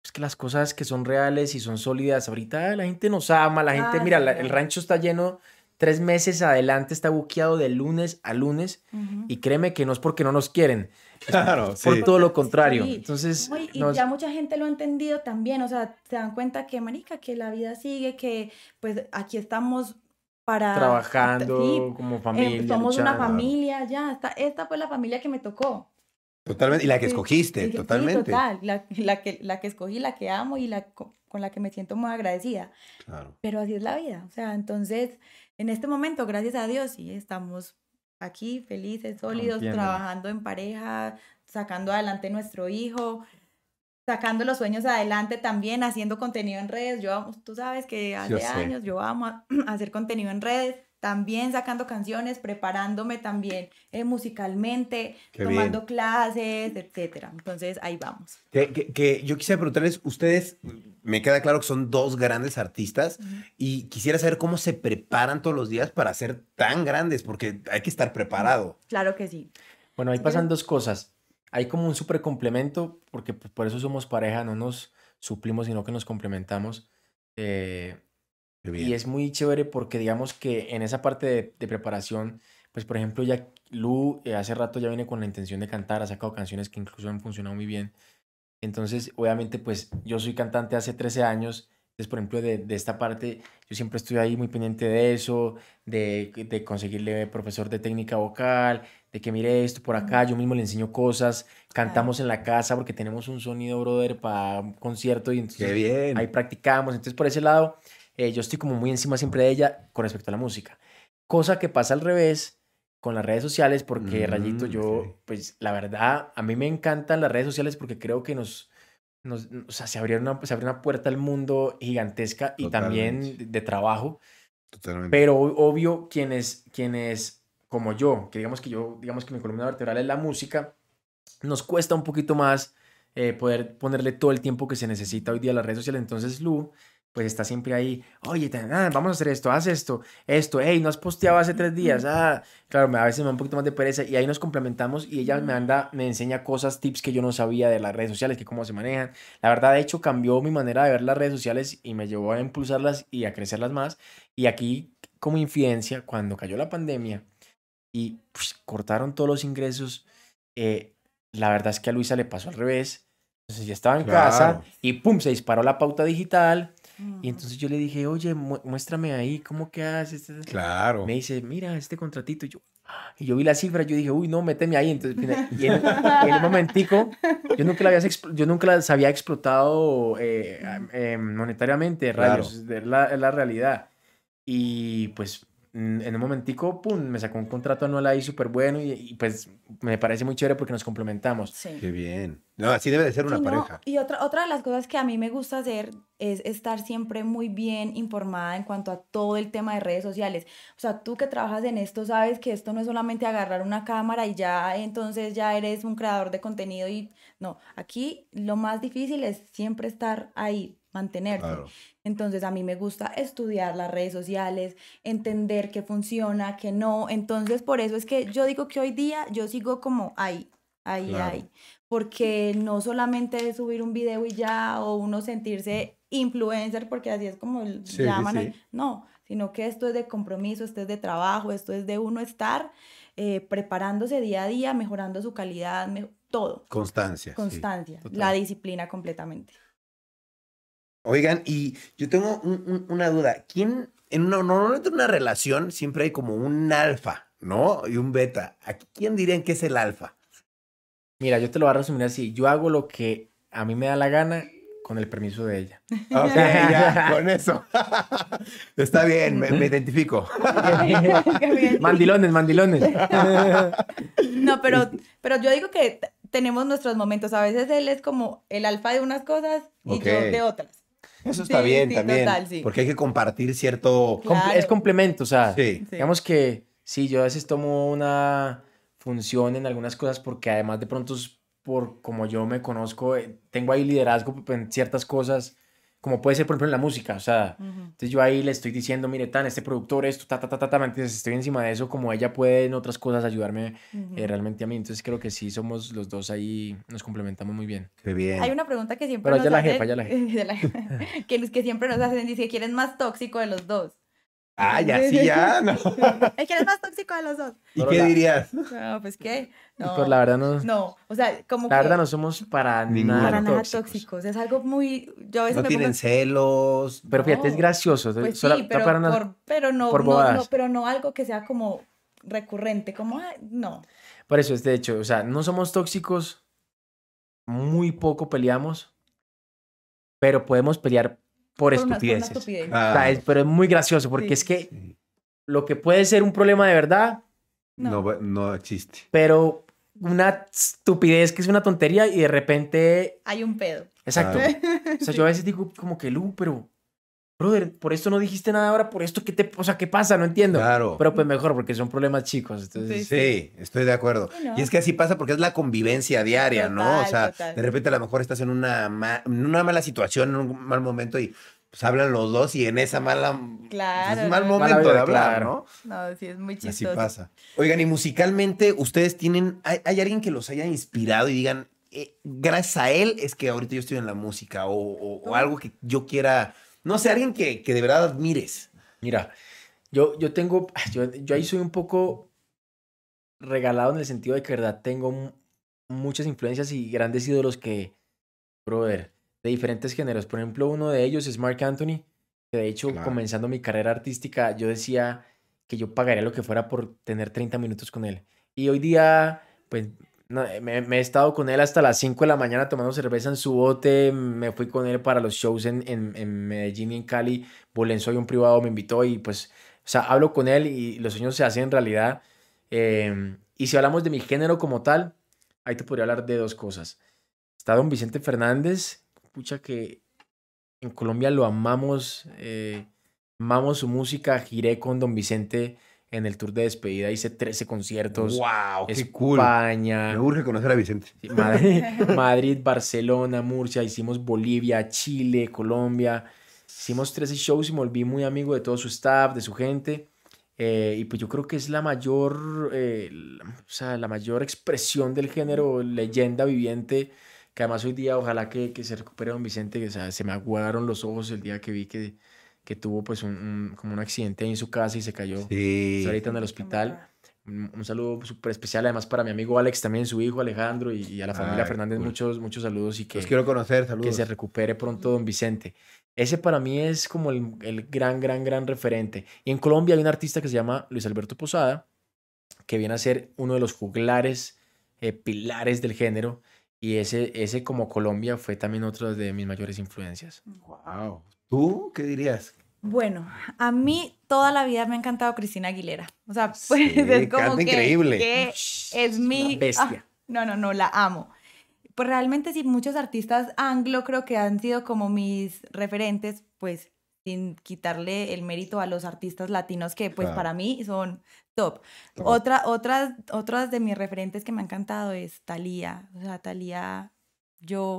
[0.03, 3.63] es que las cosas que son reales y son sólidas, ahorita la gente nos ama,
[3.63, 5.41] la gente, mira, el rancho está lleno
[5.83, 8.85] tres meses adelante está buqueado de lunes a lunes
[9.27, 10.91] y créeme que no es porque no nos quieren.
[11.27, 12.85] Claro, por todo lo contrario.
[12.85, 16.81] Entonces, y ya mucha gente lo ha entendido también, o sea, se dan cuenta que,
[16.81, 19.95] manica, que la vida sigue, que pues aquí estamos
[20.45, 20.75] para...
[20.75, 22.67] Trabajando como eh, familia.
[22.67, 25.93] somos una familia, ya, esta, esta fue la familia que me tocó.
[26.43, 28.33] Totalmente, y la que escogiste, totalmente.
[28.33, 30.87] total, la, la, que, la que escogí, la que amo y la
[31.33, 32.71] con la que me siento muy agradecida.
[33.07, 33.35] Claro.
[33.41, 35.19] Pero así es la vida, o sea, entonces
[35.59, 37.77] en este momento, gracias a Dios, sí, estamos
[38.19, 43.25] aquí felices, sólidos, trabajando en pareja, sacando adelante nuestro hijo,
[44.07, 47.03] sacando los sueños adelante también, haciendo contenido en redes.
[47.03, 51.89] Yo, tú sabes que hace años yo amo a hacer contenido en redes también sacando
[51.89, 57.33] canciones, preparándome también eh, musicalmente, tomando clases, etcétera.
[57.33, 58.39] Entonces ahí vamos.
[58.53, 60.59] Que, yo quisiera preguntarles, ustedes,
[61.03, 63.19] me queda claro que son dos grandes artistas
[63.59, 67.81] y quisiera saber cómo se preparan todos los días para ser tan grandes, porque hay
[67.81, 68.79] que estar preparado.
[68.87, 69.51] Claro que sí.
[69.97, 71.17] Bueno, ahí pasan dos cosas.
[71.51, 75.83] Hay como un súper complemento, porque pues, por eso somos pareja, no nos suplimos, sino
[75.83, 76.89] que nos complementamos.
[77.35, 77.97] Eh,
[78.65, 82.41] y es muy chévere porque digamos que en esa parte de, preparación,
[82.71, 86.03] pues por ejemplo, ya Lu eh, hace rato ya viene con la intención de cantar,
[86.03, 87.93] ha sacado canciones que incluso han funcionado muy bien.
[88.61, 91.69] Entonces, obviamente, pues yo soy cantante hace 13 años.
[91.91, 95.57] Entonces, por ejemplo, de, de esta parte, yo siempre estoy ahí muy pendiente de eso,
[95.85, 100.55] de, de conseguirle profesor de técnica vocal, de que mire esto por acá, yo mismo
[100.55, 105.33] le enseño cosas, cantamos en la casa porque tenemos un sonido, brother, para un concierto
[105.33, 106.17] y entonces bien.
[106.17, 106.95] ahí practicamos.
[106.95, 107.79] Entonces, por ese lado,
[108.17, 110.79] eh, yo estoy como muy encima siempre de ella con respecto a la música.
[111.27, 112.61] Cosa que pasa al revés
[113.01, 117.33] con las redes sociales, porque Rayito, yo, pues la verdad, a mí me encantan las
[117.33, 118.71] redes sociales porque creo que nos,
[119.25, 123.51] nos o sea, se abrió una, se abrió una puerta al mundo gigantesca y también
[123.51, 124.21] de, trabajo.
[124.71, 125.11] Totalmente.
[125.11, 129.99] Pero obvio, quienes, quienes como yo, que digamos que yo, digamos que mi columna vertebral
[129.99, 130.77] es la música,
[131.43, 132.75] nos cuesta un poquito más
[133.15, 136.01] eh, poder ponerle todo el tiempo que se necesita hoy día a las redes sociales.
[136.01, 136.71] Entonces, Lu,
[137.13, 140.89] pues está siempre ahí, oye, ah, vamos a hacer esto, haz esto, esto, hey, no
[140.89, 143.73] has posteado hace tres días, ah, claro, a veces me da un poquito más de
[143.73, 147.21] pereza y ahí nos complementamos y ella me anda, me enseña cosas, tips que yo
[147.21, 149.13] no sabía de las redes sociales, que cómo se manejan.
[149.43, 152.33] La verdad, de hecho, cambió mi manera de ver las redes sociales y me llevó
[152.33, 153.99] a impulsarlas y a crecerlas más.
[154.35, 157.25] Y aquí, como infidencia, cuando cayó la pandemia
[157.93, 160.07] y pues, cortaron todos los ingresos,
[160.57, 160.95] eh,
[161.33, 163.07] la verdad es que a Luisa le pasó al revés.
[163.49, 166.75] Entonces ya estaba en casa y pum, se disparó la pauta digital
[167.23, 170.31] y entonces yo le dije, oye, muéstrame ahí, ¿cómo que haces?
[170.47, 171.07] Claro.
[171.07, 172.47] Me dice, mira, este contratito.
[172.47, 172.61] Y yo,
[173.19, 174.91] y yo vi la cifra, yo dije, uy, no, méteme ahí.
[174.91, 175.19] Entonces,
[175.59, 177.11] y en, en momentico,
[177.57, 180.61] yo nunca la había, yo nunca las había explotado eh,
[180.93, 183.89] em, monetariamente, rayos, es la, la realidad.
[184.45, 189.15] Y pues en un momentico, pum, me sacó un contrato anual ahí súper bueno y,
[189.19, 189.49] pues
[189.81, 191.51] me parece muy chévere porque nos complementamos.
[191.51, 191.79] Sí.
[191.81, 192.43] Qué bien.
[192.59, 193.81] No, así debe de ser una pareja.
[193.87, 197.25] y otra, otra de las cosas que a mí me gusta hacer es estar siempre
[197.25, 200.47] muy bien informada en cuanto a todo el tema de redes sociales.
[200.77, 203.85] O sea, tú que trabajas en esto sabes que esto no es solamente agarrar una
[203.85, 208.81] cámara y ya entonces ya eres un creador de contenido y no, aquí lo más
[208.81, 211.47] difícil es siempre estar ahí, mantenerse.
[212.05, 217.09] Entonces a mí me gusta estudiar las redes sociales, entender qué funciona, qué no.
[217.09, 220.51] Entonces por eso es que yo digo que hoy día yo sigo como ahí,
[220.85, 221.51] ahí, ahí.
[221.89, 227.27] Porque no solamente es subir un video y ya, o uno sentirse influencer, porque así
[227.27, 228.35] es como llaman.
[228.71, 232.21] No, sino que esto es de compromiso, esto es de trabajo, esto es de uno
[232.21, 232.73] estar
[233.17, 236.65] eh, preparándose día a día, mejorando su calidad, me- todo.
[237.35, 237.35] Constancia.
[237.35, 239.53] Constancia, la disciplina completamente.
[241.03, 243.45] Oigan, y yo tengo un- un- una duda.
[243.53, 247.83] ¿Quién, en una, normalmente en una relación siempre hay como un alfa, ¿no?
[247.89, 248.57] Y un beta.
[248.65, 250.15] ¿Aquí quién dirían que es el alfa?
[251.19, 252.33] Mira, yo te lo voy a resumir así.
[252.33, 254.45] Yo hago lo que a mí me da la gana
[254.85, 255.83] con el permiso de ella.
[256.15, 257.65] Ok, ya, con eso.
[258.77, 260.29] Está bien, me, me identifico.
[261.81, 262.83] Mandilones, mandilones.
[264.35, 264.91] No, pero,
[265.21, 266.01] pero yo digo que
[266.31, 267.33] tenemos nuestros momentos.
[267.33, 270.82] A veces él es como el alfa de unas cosas y yo de otras.
[271.25, 272.25] Eso está Sí, bien sí, también.
[272.25, 272.61] total, sí.
[272.63, 274.21] Porque hay que compartir cierto.
[274.25, 274.53] Claro.
[274.59, 278.65] Es complemento, o sea, digamos que sí, yo a veces tomo una
[278.99, 283.39] función en algunas cosas porque además de pronto es por como yo me conozco, eh,
[283.51, 285.57] tengo ahí liderazgo en ciertas cosas,
[286.03, 288.73] como puede ser por ejemplo en la música, o sea, entonces yo ahí le estoy
[288.73, 291.71] diciendo, mire, tan, este productor, esto, ta, ta, ta, ta, ta, entonces estoy encima de
[291.71, 293.77] eso, como ella puede en otras cosas ayudarme
[294.17, 297.67] eh, realmente a mí, entonces creo que sí somos los dos ahí, nos complementamos muy
[297.67, 297.89] bien.
[298.03, 298.43] Qué bien.
[298.43, 300.81] Hay una pregunta que siempre Pero nos ella la hacen, jefa, ella la jefa.
[301.29, 304.02] que, que siempre nos hacen, dice, ¿quién es más tóxico de los dos?
[304.57, 305.61] Ah, ya, sí, ya.
[305.63, 305.73] no.
[305.73, 305.77] ¿Eh,
[306.47, 307.55] ¿Quién es más tóxico de los dos?
[307.75, 308.53] ¿Y Pero qué la- dirías?
[308.55, 309.51] No, pues qué.
[309.79, 312.85] No, Pero la verdad no, no, o sea, como la que verdad no somos para
[312.85, 313.15] Ninguno.
[313.15, 313.81] nada para nada tóxicos.
[313.91, 314.25] tóxicos.
[314.27, 317.03] Es algo muy, yo a veces No me tienen pongo, celos.
[317.11, 318.13] Pero fíjate, es gracioso.
[318.15, 321.25] pues solo- sí, pero, para una- por- pero no, por no, pero no algo que
[321.25, 321.81] sea como
[322.23, 323.83] recurrente, como, no.
[324.27, 326.45] Por eso es de hecho, o sea, no somos tóxicos,
[327.47, 328.95] muy poco peleamos,
[330.21, 331.19] pero podemos pelear
[331.57, 332.31] por, una estupideces.
[332.31, 332.71] estupidez.
[332.71, 334.33] O Ah, sea, es- pero es muy gracioso porque Sí.
[334.35, 334.97] es que sí.
[335.47, 337.21] lo que puede ser un problema de verdad,
[337.77, 338.03] no.
[338.21, 339.01] no existe.
[339.11, 339.65] pero
[340.01, 343.85] una estupidez que es una tontería y de repente, Hay un pedo.
[344.07, 344.39] exacto.
[344.39, 344.97] Claro.
[345.01, 346.69] O sea, yo a veces digo como que, Lu, pero,
[347.39, 350.17] brother, por esto no dijiste nada ahora, por esto, ¿qué te, o sea, qué pasa?
[350.17, 350.59] No entiendo.
[350.61, 350.97] Claro.
[350.99, 352.63] Pero pues mejor porque son problemas chicos.
[352.63, 354.31] Entonces, Sí, estoy de acuerdo.
[354.39, 354.59] Sí, ¿no?
[354.59, 357.01] Y es que así pasa porque es la convivencia diaria, ¿no?
[357.01, 357.57] O sea, total.
[357.57, 360.61] de repente a lo mejor estás en una, ma- en una mala situación, en un
[360.65, 361.35] mal momento y
[361.71, 363.41] pues hablan los dos y en esa mala...
[363.71, 364.53] Claro, Es un mal no, no.
[364.59, 365.67] momento Mala vida, de hablar, claro.
[365.85, 366.11] ¿no?
[366.11, 366.95] No, sí, es muy Así chistoso.
[366.95, 367.31] pasa.
[367.57, 372.15] Oigan, y musicalmente, ¿ustedes tienen, hay, hay alguien que los haya inspirado y digan, eh,
[372.25, 374.75] gracias a él es que ahorita yo estoy en la música o,
[375.25, 376.55] o- algo que yo quiera,
[376.85, 378.71] no sé, alguien que, que de verdad admires?
[379.01, 379.33] Mira,
[379.91, 382.31] yo, yo tengo, yo, yo ahí soy un poco
[383.41, 385.33] regalado en el sentido de que, verdad, tengo mu-
[385.89, 387.95] muchas influencias y grandes ídolos que,
[388.67, 389.13] brother,
[389.43, 390.27] de diferentes géneros.
[390.27, 392.05] Por ejemplo, uno de ellos es Mark Anthony,
[392.51, 393.05] que de hecho, Claro.
[393.05, 395.27] comenzando mi carrera artística, yo decía
[395.67, 398.23] que yo pagaría lo que fuera por tener 30 minutos con él.
[398.55, 399.89] Y hoy día, pues,
[400.33, 403.29] no, me, me he estado con él hasta las 5 de la mañana tomando cerveza
[403.29, 406.97] en su bote, me fui con él para los shows en, en, en Medellín y
[406.97, 410.67] en Cali, Bolenzo y un privado me invitó y pues, o sea, hablo con él
[410.67, 412.23] y los sueños se hacen realidad.
[412.71, 415.15] Eh, y si hablamos de mi género como tal,
[415.65, 416.99] ahí te podría hablar de dos cosas.
[417.59, 420.03] Está don Vicente Fernández, pucha que
[420.81, 422.87] en Colombia lo amamos, eh,
[423.39, 425.77] amamos su música, giré con don Vicente
[426.13, 428.39] en el tour de despedida, hice 13 conciertos.
[428.39, 428.87] ¡Wow!
[428.87, 429.39] ¡Qué cool!
[429.39, 431.09] España, Me urge conocer a Vicente.
[431.35, 431.83] Madrid,
[432.17, 436.25] Madrid, Barcelona, Murcia, hicimos Bolivia, Chile, Colombia.
[436.69, 440.09] Hicimos 13 shows y me volví muy amigo de todo su staff, de su gente.
[440.59, 444.43] Eh, y pues yo creo que es la mayor, eh, la- o sea, la mayor
[444.43, 447.11] expresión del género, leyenda viviente,
[447.55, 450.25] que además hoy día ojalá que, que se recupere don Vicente, que o sea, se
[450.25, 452.17] me aguaron los ojos el día que vi que,
[452.65, 455.47] que tuvo pues un, un- como un accidente ahí en su casa y se cayó.
[455.49, 455.99] Sí.
[455.99, 457.09] Está ahorita en el hospital.
[457.45, 461.03] Un, un saludo súper especial además para mi amigo Alex, también su hijo Alejandro y,
[461.03, 462.07] y a la familia Ay, Fernández cool.
[462.07, 464.07] muchos, muchos saludos y que, Los quiero conocer, saludos.
[464.07, 465.75] que se recupere pronto don Vicente.
[466.15, 469.25] Ese para mí es como el, el gran, gran, gran referente.
[469.45, 471.89] Y en Colombia hay un artista que se llama Luis Alberto Posada,
[472.67, 474.59] que viene a ser uno de los juglares,
[475.01, 476.43] eh, pilares del género.
[476.81, 480.43] Y ese, ese como Colombia fue también otro de mis mayores influencias.
[480.45, 481.23] Wow.
[481.53, 482.55] ¿Tú qué dirías?
[482.81, 486.09] Bueno, a mí toda la vida me ha encantado Cristina Aguilera.
[486.27, 488.17] O sea, pues Sí, es como canta que, increíble.
[488.17, 489.43] que es mi...
[489.57, 490.05] Una bestia.
[490.07, 491.29] Ah, no, no, no, la amo.
[491.95, 496.91] Pues realmente sí, muchos artistas anglo creo que han sido como mis referentes, pues
[497.23, 500.37] sin quitarle el mérito a los artistas latinos que pues Claro.
[500.37, 501.23] para mí son
[501.55, 501.83] top.
[502.15, 502.27] Top.
[502.27, 506.09] Otra, otras, otras de mis referentes que me han encantado es Thalía.
[506.15, 507.13] O sea, Thalía,
[507.61, 507.99] yo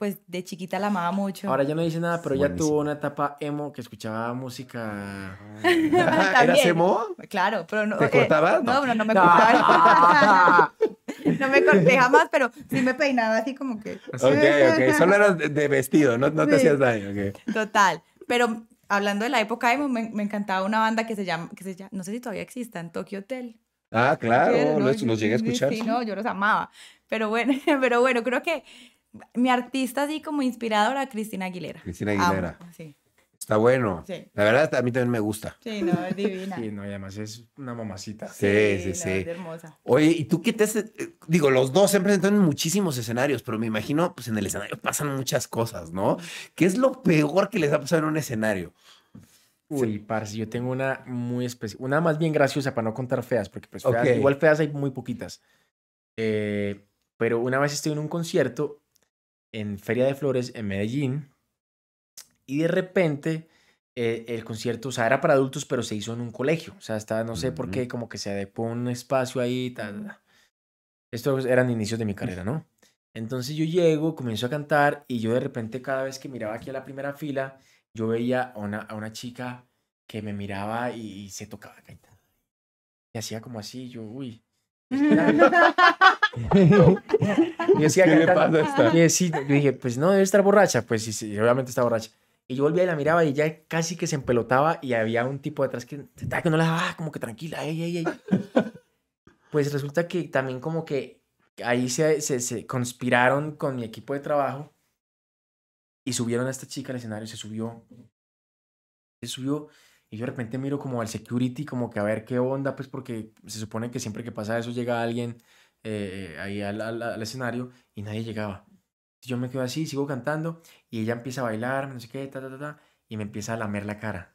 [0.00, 1.46] pues de chiquita la amaba mucho.
[1.46, 2.68] Ahora ya no dice nada, pero Buenísimo.
[2.70, 5.38] tuvo una etapa emo que escuchaba música.
[5.62, 7.04] ¿Eras emo?
[7.28, 7.98] Claro, pero no.
[7.98, 8.62] ¿Te eh, cortabas?
[8.64, 10.72] No, no, no me cortaba.
[11.38, 14.00] no me corté jamás, pero sí me peinaba así como que.
[14.14, 14.96] Ok, ok.
[14.96, 16.56] Solo eras de, vestido, no, no te Sí.
[16.66, 17.32] hacías daño.
[17.52, 18.02] Total.
[18.26, 21.62] Pero hablando de la época emo, me, me encantaba una banda que se llama, que
[21.62, 23.60] se llama, no sé si todavía exista, en Tokyo Hotel.
[23.90, 25.68] Ah, claro, los, los llegué a escuchar.
[25.68, 26.70] Sí, no, yo los amaba.
[27.06, 28.64] Pero bueno, pero bueno, creo que
[29.34, 31.80] mi artista así como inspiradora, Cristina Aguilera.
[31.82, 32.58] Cristina Amo, Aguilera.
[32.76, 32.96] Sí,
[33.38, 34.04] Está bueno.
[34.06, 34.26] Sí.
[34.34, 35.56] La verdad, a mí también me gusta.
[35.60, 36.56] sí, no, es divina.
[36.56, 38.28] Sí, no, y además es una mamacita.
[38.28, 39.10] Sí, sí, no, sí.
[39.10, 39.78] Es hermosa.
[39.82, 40.92] Oye, ¿y tú qué te haces?
[40.98, 44.36] Eh, Digo, los dos se han presentado en muchísimos escenarios, pero me imagino, pues en
[44.38, 46.18] el escenario pasan muchas cosas, ¿no?
[46.54, 48.72] ¿Qué es lo peor que les ha pasado en un escenario?
[49.68, 53.48] Uy, parce, yo tengo una muy especial, una más bien graciosa para no contar feas,
[53.48, 54.16] porque pues feas- Ok.
[54.16, 55.40] igual feas hay muy poquitas.
[56.16, 56.84] Eh,
[57.16, 58.80] pero una vez estoy en un concierto
[59.52, 61.34] en Feria de Flores en Medellín
[62.46, 63.48] y de repente
[63.96, 66.74] eh, el concierto, o sea, era para adultos, pero se hizo en un colegio.
[66.78, 69.70] O sea, estaba, no sé por qué, como que se adecuó un espacio ahí.
[69.70, 70.18] Tal, tal.
[71.12, 72.66] Estos eran inicios de mi carrera, ¿no?
[73.14, 76.70] Entonces yo llego, comienzo a cantar y yo de repente cada vez que miraba aquí
[76.70, 77.58] a la primera fila,
[77.92, 79.66] yo veía a una, a una chica
[80.06, 81.76] que me miraba y, y se tocaba.
[83.12, 84.44] Y hacía como así, yo, uy.
[87.76, 88.96] y decía, ¿Qué le pasa a esta?
[88.96, 90.82] y sí, yo dije, pues no, debe estar borracha.
[90.82, 92.10] Pues sí, sí, obviamente está borracha.
[92.46, 95.38] Y yo volvía y la miraba y ella casi que se empelotaba y había un
[95.38, 98.04] tipo detrás que, que no la daba, como que tranquila, ey, ey, ey.
[99.52, 101.22] Pues resulta que también como que
[101.64, 104.74] ahí se, se, se conspiraron con mi equipo de trabajo
[106.04, 107.84] y subieron a esta chica al escenario, se subió,
[109.20, 109.68] se subió
[110.10, 112.88] y yo de repente miro como al security, como que a ver qué onda, pues
[112.88, 115.40] porque se supone que siempre que pasa eso llega alguien
[115.84, 118.64] eh, ahí al, al- al escenario y nadie llegaba.
[119.22, 122.40] Yo me quedo así, sigo cantando y ella empieza a bailar, no sé qué, ta,
[122.40, 122.78] ta, ta, ta,
[123.08, 124.34] y me empieza a lamer la cara.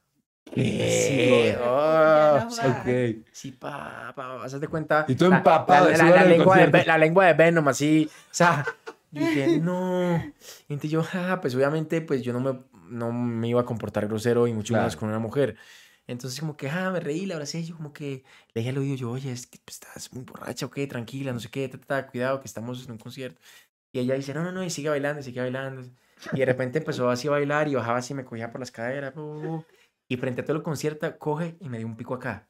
[0.54, 1.52] ¿Qué?
[1.54, 2.80] Sí, Ah, Ya no va.
[2.82, 3.26] ok.
[3.32, 5.06] Sí, pa, pa, cuenta.
[5.08, 7.68] Y tú la- empapado la, de la- la el lengua de, la lengua de Venom,
[7.68, 8.08] así.
[8.12, 8.64] O sea,
[9.12, 10.16] yo dije, no.
[10.68, 14.08] Y entonces yo, ah, pues obviamente, pues yo no me, no me iba a comportar
[14.08, 15.00] grosero y mucho menos Claro.
[15.00, 15.56] con una mujer.
[16.08, 17.60] Entonces, como que, ah, me reí, la abracé.
[17.60, 20.24] y Yo, como que le dije al oído, yo, oye, es que pues, estás muy
[20.24, 23.42] borracha, ok, tranquila, no sé qué, ta, ta, ta, cuidado, que estamos en un concierto.
[23.92, 25.82] Y ella dice, no, no, no, y sigue bailando, y sigue bailando.
[26.34, 29.14] Y de repente empezó así a bailar y bajaba así, me cogía por las caderas.
[29.16, 29.66] bu, bu, bu,
[30.08, 32.48] Y frente a todo el concierto, coge y me dio un pico acá.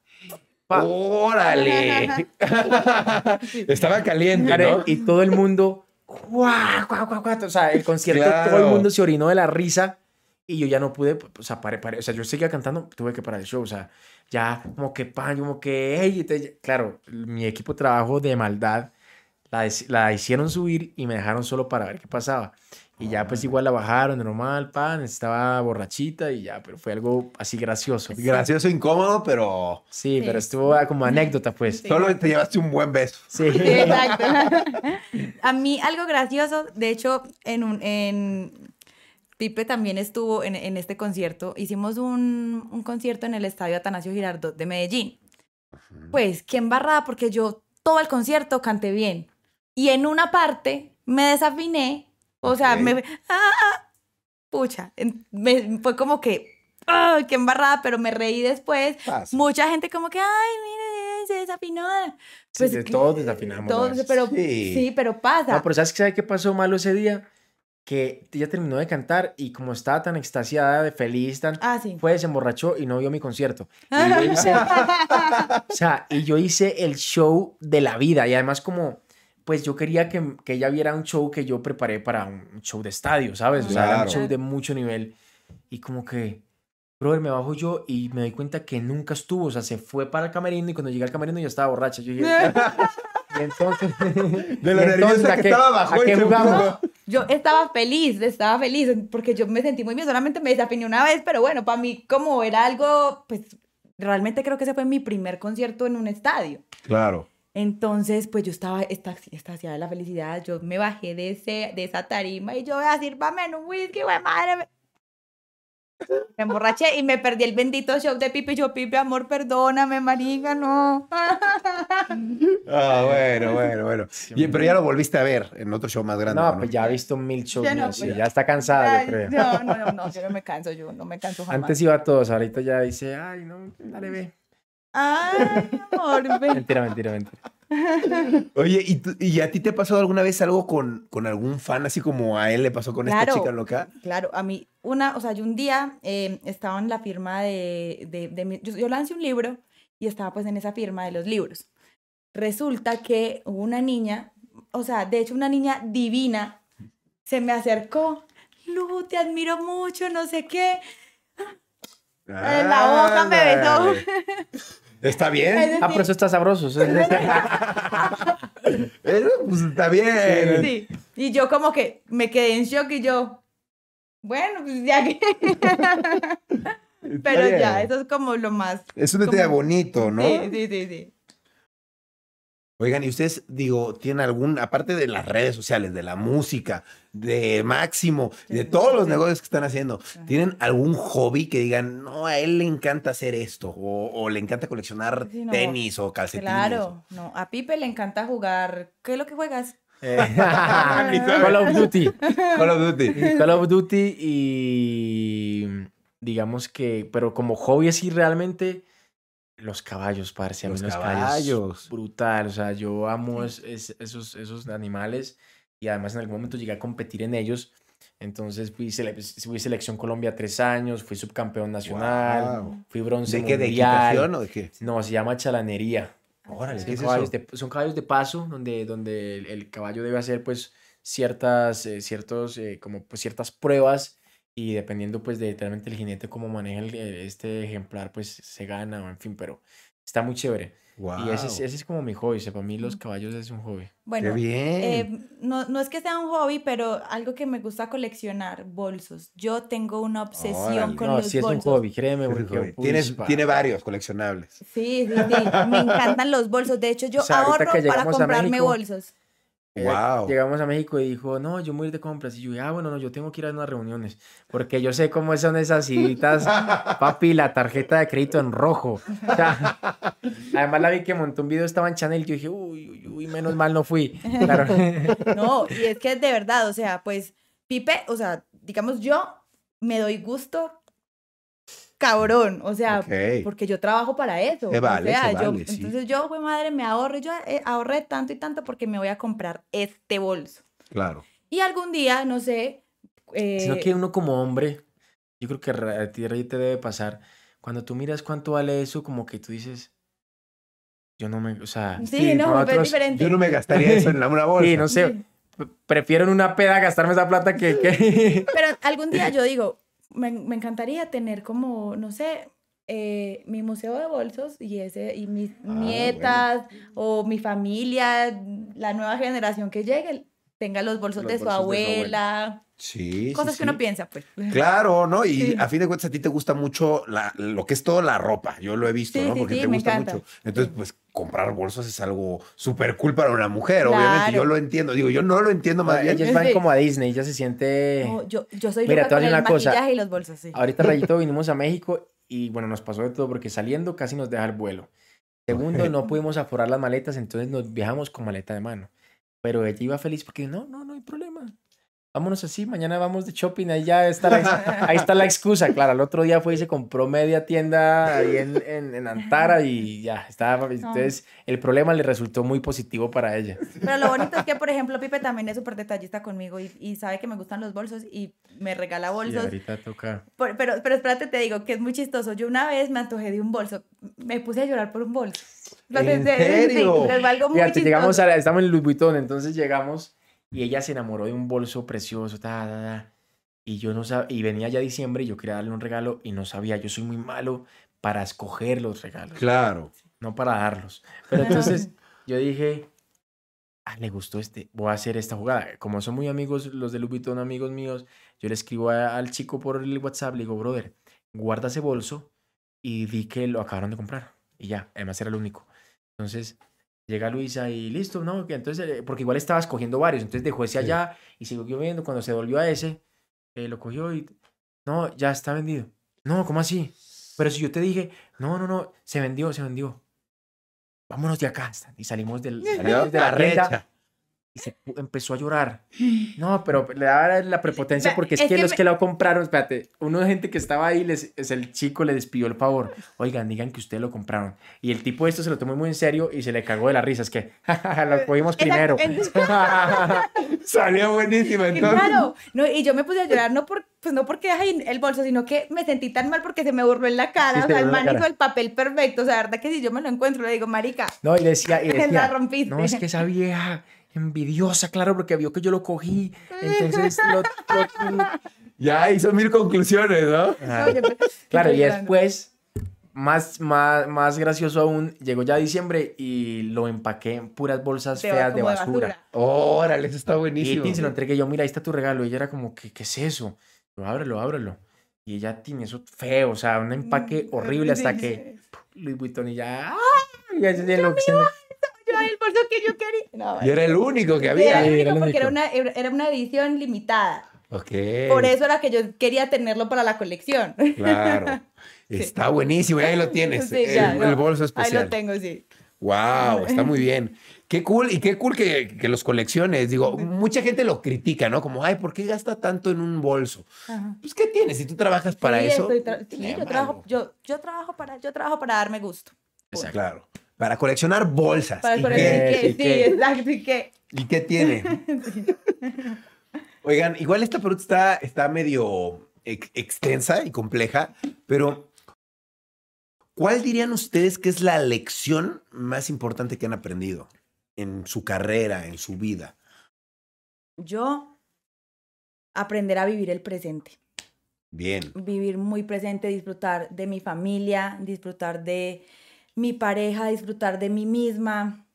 [0.66, 0.82] Pa.
[0.84, 2.26] ¡Órale!
[3.68, 4.82] Estaba caliente, ¿no?
[4.86, 7.44] Y todo el mundo, guau, guau, guau, guau.
[7.44, 8.68] O sea, el concierto, todo el Claro.
[8.68, 9.98] mundo se orinó de la risa
[10.46, 11.98] y yo ya no pude, o sea, paré, paré.
[11.98, 13.62] O sea, yo seguía cantando, tuve que parar el show.
[13.62, 13.90] O sea,
[14.30, 18.92] ya como que pan, como que, hey, entonces, claro, mi equipo de trabajo de maldad
[19.50, 22.52] la, la hicieron subir y me dejaron solo para ver qué pasaba.
[22.98, 27.30] Y ya pues igual la bajaron, normal, pan, estaba borrachita y ya, pero fue algo
[27.38, 28.14] así gracioso.
[28.16, 30.22] Gracioso, incómodo, pero Sí, Sí.
[30.24, 31.80] pero estuvo ah, como anécdota, pues.
[31.80, 31.88] Sí.
[31.88, 33.20] solo te llevaste un buen beso.
[33.28, 33.52] Sí.
[33.52, 34.24] Sí, exacto.
[35.42, 38.74] A mí algo gracioso, de hecho, en un en
[39.36, 41.52] Pipe también estuvo en, en este concierto.
[41.56, 45.18] Hicimos un, un concierto en el Estadio Atanasio Girardot de Medellín.
[46.10, 49.30] Pues, qué embarrada, porque yo todo el concierto canté bien.
[49.74, 52.10] Y en una parte me desafiné,
[52.40, 52.80] o sea, Ok.
[52.80, 53.04] me...
[53.28, 53.50] ¡Ah!
[53.74, 53.90] ah,
[54.50, 54.92] Pucha,
[55.30, 56.54] me- fue como que...
[56.86, 57.80] ¡Ay, qué embarrada!
[57.82, 58.96] Pero me reí después.
[59.04, 59.36] Pasa.
[59.36, 60.26] Mucha gente como que, ay,
[60.64, 61.84] mire, se desafinó.
[62.52, 64.72] Sí, de todos desafinamos Todos, pero Sí.
[64.74, 64.92] sí.
[64.94, 65.52] pero pasa.
[65.56, 67.28] No, pero ¿sabes, qué- ¿sabes qué pasó malo ese día?
[67.86, 71.56] Que ella terminó de cantar y como estaba tan extasiada, de feliz, tan...
[71.62, 71.96] Ah, sí.
[72.00, 73.68] Fue, se emborrachó y no vio mi concierto.
[73.90, 78.26] Y yo hice, o sea, y yo hice el show de la vida.
[78.26, 78.98] Y además como,
[79.44, 82.82] pues yo quería que, que ella viera un show que yo preparé para un show
[82.82, 83.66] de estadio, ¿sabes?
[83.66, 85.14] O sea, era un show de mucho nivel.
[85.70, 86.42] Y como que,
[86.98, 89.44] brother, me bajo yo y me doy cuenta que nunca estuvo.
[89.44, 92.02] O sea, se fue para el camerino y cuando llegué al camerino ya estaba borracha.
[92.02, 92.26] Yo dije,
[93.40, 93.90] y entonces...
[94.62, 96.78] De lo nerviosa ¿a que estaba abajo ¿A y qué se jugamos?
[96.78, 96.92] puso.
[97.06, 101.04] Yo estaba feliz, estaba feliz, porque yo me sentí muy bien, solamente me desafiné una
[101.04, 103.42] vez, pero bueno, para mí como era algo, pues
[103.98, 106.62] realmente creo que ese fue mi primer concierto en un estadio.
[106.82, 107.28] Claro.
[107.54, 111.84] Entonces, pues yo estaba extasi- extasiada de la felicidad, yo me bajé de, ese, de
[111.84, 113.16] esa tarima y yo voy a decir,
[113.46, 114.68] en un whisky, güey, madre.
[116.36, 118.54] Me emborraché y me perdí el bendito show de Pipi.
[118.54, 121.08] Yo, Pipi, amor, perdóname, marica, no.
[122.68, 124.06] Ah, bueno, bueno, bueno.
[124.34, 126.40] Y- pero ya lo volviste a ver en otro show más grande.
[126.40, 128.98] No, pues ya ha visto mil shows Ya no, míos, sí, pues- ya está cansada,
[128.98, 129.30] Ay, yo creo.
[129.30, 131.62] no, no, no, no, yo no me canso, yo no me canso jamás.
[131.62, 134.32] Antes iba a todos, ahorita ya dice, ay, no, dale, ve.
[134.98, 136.54] Ay, amor, ven.
[136.54, 137.42] Mentira, mentira, mentira.
[138.54, 141.84] Oye, ¿y, tú- ¿y a ti te pasó alguna vez algo con, con algún fan,
[141.84, 143.88] así como a él le pasó con esta chica loca?
[144.02, 148.06] Claro, a mí, una, o sea, yo un día eh, estaba en la firma de,
[148.10, 149.58] de, de mi- yo, yo lancé un libro
[149.98, 151.66] y estaba pues en esa firma de los libros.
[152.32, 154.32] Resulta que hubo una niña,
[154.70, 156.62] o sea, de hecho una niña divina,
[157.24, 158.24] se me acercó,
[158.66, 160.80] Lu, te admiro mucho, no sé qué.
[162.28, 163.94] En la boca me besó.
[165.02, 165.58] Está bien.
[165.58, 166.68] Es Ah, pero eso está sabroso.
[166.68, 167.08] eso es-
[169.04, 170.62] Eso, pues está bien.
[170.62, 170.88] Sí.
[171.16, 173.42] Y yo como que me quedé en shock y yo,
[174.22, 175.18] bueno, pues ya que...
[177.22, 177.58] Pero bien.
[177.60, 178.82] ya, eso es como lo más...
[178.96, 180.22] Es un detalle como- bonito, ¿no?
[180.22, 181.12] Sí, sí, sí, sí.
[182.78, 187.62] Oigan, y ustedes, digo, tienen algún, aparte de las redes sociales, de la música, de
[187.64, 192.38] Máximo, de todos los negocios que están haciendo, ¿tienen algún hobby que digan, no, a
[192.38, 193.70] él le encanta hacer esto?
[193.70, 196.52] O, o le encanta coleccionar Sí, no, tenis o calcetines.
[196.52, 198.92] Claro, no, a Pipe le encanta jugar.
[199.02, 199.76] ¿Qué es lo que juegas?
[200.02, 202.10] Eh, Call of Duty.
[202.58, 203.14] Call of Duty.
[203.38, 205.66] Call of Duty y
[206.20, 208.84] digamos que, pero como hobby así realmente,
[209.58, 211.20] los caballos, parce, a mí Los los, caballos.
[211.20, 211.88] caballos.
[211.90, 215.38] Brutal, o sea, yo amo es- es- esos, esos animales
[215.80, 217.72] y además en algún momento llegué a competir en ellos.
[218.20, 222.84] Entonces fui, sele- fui selección Colombia tres años, fui subcampeón nacional, Guau.
[222.88, 223.56] fui bronce ¿De qué?
[223.58, 223.94] ¿De mundial.
[223.96, 224.72] equitación o de qué?
[224.80, 226.14] No, se llama chalanería.
[226.48, 227.44] Órale, Son ¿qué es caballos, eso?
[227.50, 232.00] de, son caballos de paso donde, donde el, el caballo debe hacer pues ciertas, eh,
[232.00, 234.18] ciertos, eh, como, pues, ciertas pruebas
[234.56, 238.66] y dependiendo pues de literalmente el jinete cómo maneja el- eh, este ejemplar pues se
[238.66, 239.60] gana o en fin, pero
[240.04, 240.74] está muy chévere.
[240.98, 243.50] Y ese es, ese es como mi hobby, o sea, para mí los caballos es
[243.50, 243.84] un hobby.
[243.84, 244.56] Qué Bueno, bien.
[244.82, 249.30] eh, no, no es que sea un hobby, pero algo que me gusta coleccionar, bolsos.
[249.34, 250.96] Yo tengo una obsesión Órale.
[250.96, 251.64] con no, los sí es un bolsos.
[251.64, 254.54] hobby, créeme, Qué porque uy, Tienes, tiene varios coleccionables.
[254.54, 255.34] Sí, sí, sí.
[255.68, 256.80] Me encantan los bolsos.
[256.80, 259.12] De hecho, yo O sea, ahorro para comprarme México, bolsos.
[259.76, 260.26] Wow.
[260.26, 262.36] Llegamos a México y dijo, no, yo me voy a ir de compras.
[262.36, 264.18] Y yo dije, ah, bueno, no, yo tengo que ir a unas reuniones.
[264.46, 266.46] Porque yo sé cómo son esas citas,
[267.00, 269.00] papi, la tarjeta de crédito en rojo.
[269.28, 270.16] O sea,
[270.54, 272.24] además la vi que montó un video, estaba en Chanel.
[272.24, 274.18] Yo dije, uy, uy, uy, menos mal no fui.
[274.40, 274.66] Claro.
[275.36, 277.34] No, y es que de verdad, o sea, pues
[277.66, 279.24] Pipe, o sea, digamos yo
[279.80, 280.75] me doy gusto
[281.98, 283.02] cabrón, o sea,
[283.44, 284.70] porque yo trabajo para eso.
[284.70, 285.74] Se vale, o sea, se yo, vale, sí.
[285.76, 289.18] entonces yo, madre, me ahorro, yo eh, ahorré tanto y tanto porque me voy a
[289.18, 290.62] comprar este bolso.
[290.90, 291.24] Claro.
[291.50, 292.82] Y algún día, no sé,
[293.32, 294.84] eh, Sino que uno como hombre,
[295.40, 297.20] yo creo que a ti Rey, te debe pasar,
[297.60, 299.92] cuando tú miras cuánto vale eso, como que tú dices,
[301.18, 303.24] yo no me, o sea, sí, sí, no, es diferente.
[303.24, 304.68] Yo no me gastaría eso en la- una bolsa.
[304.68, 305.24] sí, no sé,
[305.56, 305.64] Sí.
[305.86, 307.78] prefiero en una peda gastarme esa plata que...
[307.80, 308.46] que...
[308.54, 309.78] Pero algún día yo digo,
[310.10, 312.50] me, me encantaría tener como, no sé,
[312.88, 318.30] eh, mi museo de bolsos y ese y mis Ah, nietas o mi familia,
[318.74, 320.26] la nueva generación que llegue,
[320.58, 323.62] tenga los bolsos, Los de, su bolsos de su abuela, Sí, sí, cosas que sí.
[323.62, 324.24] uno piensa, pues.
[324.52, 325.24] Claro, ¿no?
[325.24, 325.54] Y Sí.
[325.58, 328.18] a fin de cuentas a ti te gusta mucho la- lo que es toda la
[328.18, 328.58] ropa.
[328.60, 329.34] Yo lo he visto, Sí, ¿no?
[329.34, 330.22] Porque sí, te gusta mucho.
[330.44, 334.32] Entonces, pues comprar bolsos es algo súper cool para una mujer, obviamente.
[334.32, 334.92] Yo lo entiendo.
[334.92, 336.16] Digo, yo no lo entiendo más bien.
[336.20, 338.04] Ellos van como a Disney, ya se siente...
[338.06, 339.90] No, yo, yo soy Mira, loca te voy a con el una cosa.
[339.90, 340.50] y los bolsos, sí.
[340.52, 344.28] Ahorita Rayito vinimos a México y bueno, nos pasó de todo porque saliendo casi nos
[344.28, 344.90] deja el vuelo.
[345.46, 348.90] Segundo, no pudimos aforar las maletas, entonces nos viajamos con maleta de mano.
[349.46, 351.46] Pero ella iba feliz porque no, no, no hay problema.
[352.12, 355.72] Vámonos así, mañana vamos de shopping, ahí ya está la, ahí está la excusa.
[355.72, 359.62] Claro, el otro día fue y se compró media tienda ahí en, en, en Antara
[359.62, 360.66] y ya, estaba.
[360.72, 363.56] Entonces, el problema le resultó muy positivo para ella.
[363.84, 366.96] Pero lo bonito es que, por ejemplo, Pipe también es súper detallista conmigo y, y
[366.96, 369.44] sabe que me gustan los bolsos y me regala bolsos.
[369.44, 370.24] ahorita toca.
[370.34, 372.32] Por- pero, pero espérate, te digo que es muy chistoso.
[372.32, 373.84] Yo una vez me antojé de un bolso.
[374.16, 375.44] Me puse a llorar por un bolso.
[375.88, 377.06] ¿En serio?
[377.08, 380.16] Sí, es algo muy Fíjate, llegamos a, estamos en Louis Vuitton, entonces llegamos
[380.50, 383.12] y ella se enamoró de un bolso precioso, ta, ta, ta,
[383.64, 386.32] y yo no sabía, y venía ya diciembre y yo quería darle un regalo y
[386.32, 387.64] no sabía, yo soy muy malo
[388.00, 389.92] para escoger los regalos, Claro.
[390.20, 391.04] no para darlos.
[391.30, 391.90] Pero entonces
[392.26, 392.88] yo dije,
[393.84, 395.76] ah, le gustó este, voy a hacer esta jugada.
[395.78, 398.06] Como son muy amigos, los de Louis Vuitton, amigos míos,
[398.40, 400.94] yo le escribo a- al chico por el WhatsApp, le digo, brother,
[401.32, 402.30] guarda ese bolso
[402.82, 404.34] y di que lo acabaron de comprar.
[404.58, 405.66] Y ya, además era el único.
[406.18, 406.58] Entonces
[407.06, 408.46] llega Luisa y listo, ¿no?
[408.46, 410.78] Que Entonces, eh, porque igual estaba escogiendo varios, entonces dejó ese Sí.
[410.78, 412.02] allá y siguió viendo.
[412.04, 413.02] Cuando se volvió a ese,
[413.54, 414.28] eh, lo cogió y
[414.86, 415.86] no, ya está vendido.
[416.24, 416.92] No, ¿cómo así?
[417.36, 420.00] Pero si yo te dije, no, no, no, se vendió, se vendió.
[421.08, 421.70] Vámonos de acá.
[421.96, 423.86] Y salimos del, salimos de la Arrecha.
[424.56, 425.82] Y se empezó a llorar.
[426.38, 428.96] No, pero le daba la prepotencia porque es, es que, que los me- que lo
[428.98, 432.54] compraron, espérate, uno de gente que estaba ahí, les, es el chico le despidió el
[432.54, 432.94] favor.
[433.18, 434.54] Oigan, digan que ustedes lo compraron.
[434.80, 436.94] Y el tipo esto se lo tomó muy en serio y se le cagó de
[436.94, 437.20] la risa.
[437.20, 437.52] Es que
[438.08, 438.96] lo cogimos primero.
[440.64, 442.00] Salió buenísima entonces.
[442.00, 444.98] Claro, no, y yo me puse a llorar no por, pues no porque ay, el
[444.98, 447.64] bolso, sino que me sentí tan mal porque se me burló en la cara, Sí,
[447.64, 449.80] o sea, el la man hizo el papel perfecto, o sea, la verdad que si
[449.82, 452.70] yo me lo encuentro le digo, marica, No, y decía, y La decía rompiste.
[452.74, 453.84] no, es que esa vieja
[454.16, 456.32] envidiosa, claro, porque vio que yo lo cogí.
[456.60, 457.42] Entonces, lo,
[458.10, 458.26] lo-
[458.78, 460.54] Ya hizo mil conclusiones, ¿no?
[461.48, 462.52] Claro, y después,
[463.12, 468.30] más, más, más gracioso aún, llegó ya diciembre y lo empaqué en puras bolsas Te
[468.30, 469.26] feas de basura.
[469.32, 470.82] Órale, eso está Y buenísimo.
[470.82, 472.24] Tin se lo entregué yo, mira, ahí está tu regalo.
[472.24, 473.56] Y ella era como, ¿qué, qué es eso?
[473.96, 474.76] Yo, ábrelo, ábrelo.
[475.24, 478.56] Y ella tiene eso feo, o sea, un empaque horrible hasta que
[478.94, 479.96] Luis Vuitton y ya, ¡ah!
[480.56, 481.40] Y ya se lo- se lo-
[482.06, 483.28] Yo el bolso que yo quería.
[483.32, 484.80] No, Y era el único que Era había.
[484.86, 485.62] el único era el porque era único.
[485.88, 487.50] una, era una edición limitada.
[487.70, 487.90] Ok.
[488.28, 490.74] Por eso era que yo quería tenerlo para la colección.
[490.96, 491.60] Claro.
[492.08, 493.68] Está buenísimo, y ahí lo tienes.
[493.68, 494.28] Sí, ya, el, no.
[494.28, 495.04] el bolso Ahí especial.
[495.04, 495.66] lo tengo, sí.
[495.98, 497.36] Wow, está muy bien.
[497.66, 499.90] Qué cool, y qué cool que, que los colecciones.
[499.90, 501.60] Digo, mucha gente lo critica, ¿no?
[501.62, 503.64] Como, ay, ¿por qué gasta tanto en un bolso?
[503.88, 504.14] Ajá.
[504.20, 504.76] Pues, ¿qué tienes?
[504.76, 505.88] Si tú trabajas para Sí, eso.
[505.88, 509.32] tra- sí, yo trabajo, yo, yo trabajo para, yo trabajo para darme gusto.
[509.72, 509.92] Exacto.
[509.92, 510.28] Claro.
[510.56, 511.82] Para coleccionar bolsas.
[511.82, 512.60] Para ¿Y, coleccionar- qué, qué?
[512.60, 513.04] sí, ¿Y qué?
[513.06, 513.92] exacto, y qué.
[514.12, 514.82] y qué tiene?
[516.82, 521.14] Oigan, igual esta pregunta está, está medio ex- extensa y compleja,
[521.46, 521.90] pero
[523.34, 527.28] ¿cuál dirían ustedes que es la lección más importante que han aprendido
[527.76, 529.56] en su carrera, en su vida?
[530.76, 531.38] Yo
[532.54, 533.98] aprender a vivir el presente.
[534.72, 535.10] Bien.
[535.14, 539.06] vivir muy presente, disfrutar de mi familia, disfrutar de
[539.56, 541.86] mi pareja, disfrutar de mí misma.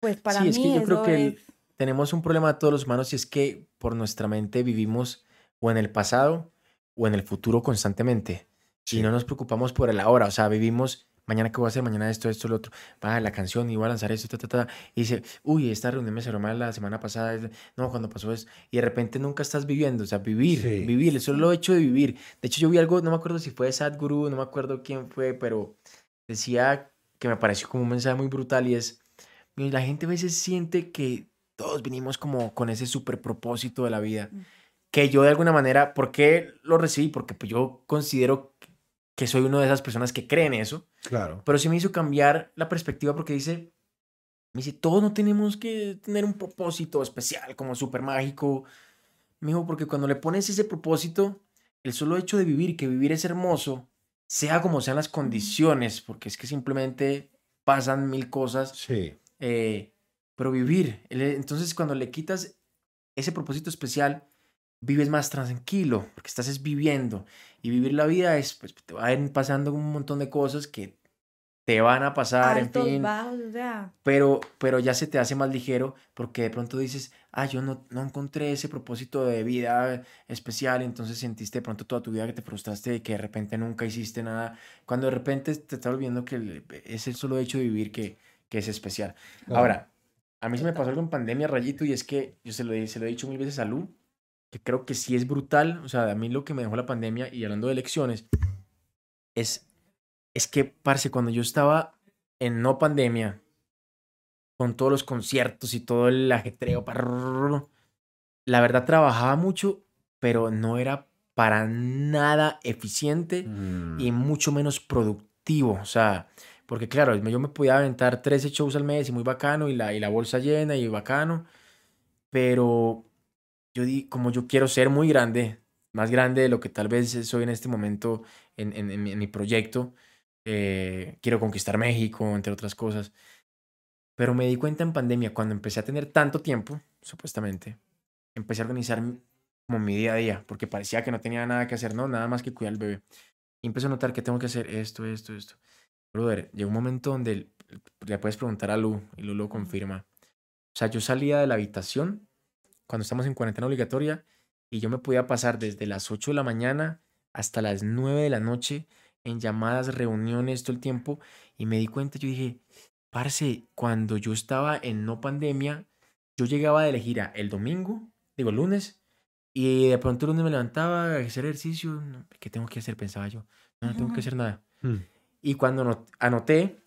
[0.00, 1.42] Pues para sí, mí es que yo creo que el- es-
[1.76, 5.24] tenemos un problema todos los humanos y es que por nuestra mente vivimos
[5.60, 6.52] o en el pasado
[6.94, 8.46] o en el futuro constantemente.
[8.84, 8.98] Sí.
[8.98, 10.26] Y no nos preocupamos por el ahora.
[10.26, 12.72] O sea, vivimos mañana qué voy a hacer, mañana esto, esto, lo otro.
[13.02, 14.68] Va la canción y voy a lanzar esto, ta, ta, ta.
[14.94, 17.48] Y dice, uy, esta reunión me salió mal la semana pasada.
[17.76, 18.48] No, cuando pasó eso.
[18.72, 20.02] Y de repente nunca estás viviendo.
[20.02, 20.84] O sea, vivir, Sí.
[20.84, 22.16] vivir, eso es lo hecho de vivir.
[22.40, 25.08] De hecho, yo vi algo, no me acuerdo si fue Sadhguru, no me acuerdo quién
[25.10, 25.76] fue, pero
[26.28, 29.00] decía que me pareció como un mensaje muy brutal y es,
[29.56, 33.90] "Mira, la gente a veces siente que todos venimos como con ese super propósito de
[33.90, 34.28] la vida.
[34.32, 34.40] Mm.
[34.90, 37.08] Que yo de alguna manera, ¿por qué lo recibí?
[37.08, 38.54] Porque pues, yo considero
[39.16, 41.42] que soy una de esas personas que creen eso, Claro.
[41.44, 43.72] pero sí me hizo cambiar la perspectiva porque dice,
[44.54, 48.64] me dice, todos no tenemos que tener un propósito especial, como súper mágico.
[49.40, 51.40] Me dijo, porque cuando le pones ese propósito,
[51.82, 53.88] el solo hecho de vivir, que vivir es hermoso,
[54.32, 57.28] sea como sean las condiciones, porque es que simplemente
[57.64, 59.18] pasan mil cosas, Sí.
[59.40, 59.92] eh,
[60.36, 61.02] pero vivir.
[61.10, 62.56] Entonces, cuando le quitas
[63.14, 64.24] ese propósito especial,
[64.80, 67.26] vives más tranquilo, porque estás es viviendo.
[67.60, 70.66] Y vivir la vida es, pues, te va a ir pasando un montón de cosas
[70.66, 70.96] que
[71.64, 75.34] te van a pasar, en fin, bajos, o sea, pero, pero ya se te hace
[75.36, 80.02] más ligero porque de pronto dices, ah, yo no, no encontré ese propósito de vida
[80.26, 83.56] especial, entonces sentiste de pronto toda tu vida que te frustraste de que de repente
[83.58, 87.64] nunca hiciste nada, cuando de repente te estás olvidando que es el solo hecho de
[87.64, 89.14] vivir que, que es especial.
[89.56, 89.88] Ahora,
[90.40, 92.72] a mí se me pasó algo en pandemia, Rayito, y es que yo se lo,
[92.72, 93.88] he- se lo he dicho mil veces a Lu,
[94.50, 96.86] que creo que sí es brutal, o sea, a mí lo que me dejó la
[96.86, 98.26] pandemia, y hablando de elecciones,
[99.34, 99.66] es,
[100.34, 101.98] es que, parce, cuando yo estaba
[102.38, 103.40] en no pandemia,
[104.56, 106.84] con todos los conciertos y todo el ajetreo,
[108.44, 109.84] la verdad trabajaba mucho,
[110.18, 114.00] pero no era para nada eficiente Mm.
[114.00, 115.78] y mucho menos productivo.
[115.80, 116.28] O sea,
[116.66, 119.92] porque claro, yo me podía aventar 13 shows al mes y muy bacano y la,
[119.94, 121.44] y la bolsa llena y bacano,
[122.30, 123.04] pero
[123.74, 125.60] yo di, como yo quiero ser muy grande,
[125.92, 128.22] más grande de lo que tal vez soy en este momento
[128.56, 129.94] en, en- en mi proyecto,
[130.44, 133.12] eh, quiero conquistar México, entre otras cosas.
[134.14, 137.78] Pero me di cuenta en pandemia, cuando empecé a tener tanto tiempo, supuestamente,
[138.34, 139.02] empecé a organizar
[139.66, 142.28] como mi día a día, porque parecía que no tenía nada que hacer, no, nada
[142.28, 143.02] más que cuidar al bebé.
[143.62, 145.54] Y empecé a notar que tengo que hacer esto, esto, esto.
[146.12, 147.50] Brother, llegó un momento donde
[148.06, 150.06] le puedes preguntar a Lu y Lu lo confirma.
[150.74, 152.28] O sea, yo salía de la habitación
[152.86, 154.24] cuando estamos en cuarentena obligatoria
[154.70, 158.30] y yo me podía pasar desde las 8 de la mañana hasta las 9 de
[158.30, 158.86] la noche
[159.24, 161.20] en llamadas, reuniones, todo el tiempo.
[161.56, 162.60] Y me di cuenta, yo dije,
[163.10, 165.86] parce, cuando yo estaba en no pandemia,
[166.36, 169.02] yo llegaba de la gira el domingo, digo el lunes,
[169.54, 171.92] y de pronto el lunes me levantaba a hacer ejercicio.
[172.00, 172.96] no, ¿Qué tengo que hacer?
[172.96, 173.46] Pensaba yo.
[173.80, 174.62] No, no tengo que hacer nada.
[174.80, 174.96] Mm.
[175.42, 176.82] Y cuando not- anoté,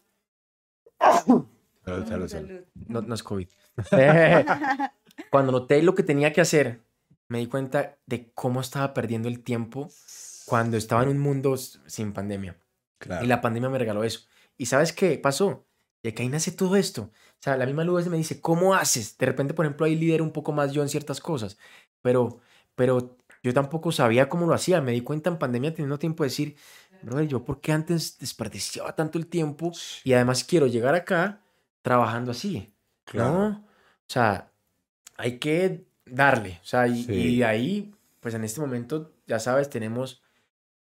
[1.26, 1.46] Salud,
[1.86, 2.28] salud, salud.
[2.28, 2.62] salud.
[2.74, 3.48] no, no es COVID.
[5.30, 6.84] Cuando noté lo que tenía que hacer,
[7.28, 9.90] me di cuenta de cómo estaba perdiendo el tiempo
[10.46, 12.58] cuando estaba en un mundo sin pandemia.
[12.98, 13.24] Claro.
[13.24, 14.22] Y la pandemia me regaló eso.
[14.58, 15.66] ¿Y sabes qué pasó?
[16.04, 17.04] De que ahí nace todo esto.
[17.12, 19.18] O sea, la misma Luz me dice, ¿cómo haces?
[19.18, 21.58] De repente, por ejemplo, ahí lidero un poco más yo en ciertas cosas.
[22.02, 22.40] Pero,
[22.76, 24.82] pero yo tampoco sabía cómo lo hacía.
[24.82, 26.56] Me di cuenta en pandemia teniendo tiempo de decir,
[27.02, 29.72] brother, yo por qué antes desperdiciaba tanto el tiempo
[30.04, 31.42] y además quiero llegar acá
[31.82, 32.74] trabajando así.
[33.04, 33.32] Claro.
[33.34, 33.48] ¿no?
[33.48, 34.52] O sea,
[35.18, 36.60] hay que darle.
[36.64, 37.14] O sea, y, Sí.
[37.14, 40.24] y ahí pues en este momento, ya sabes, tenemos,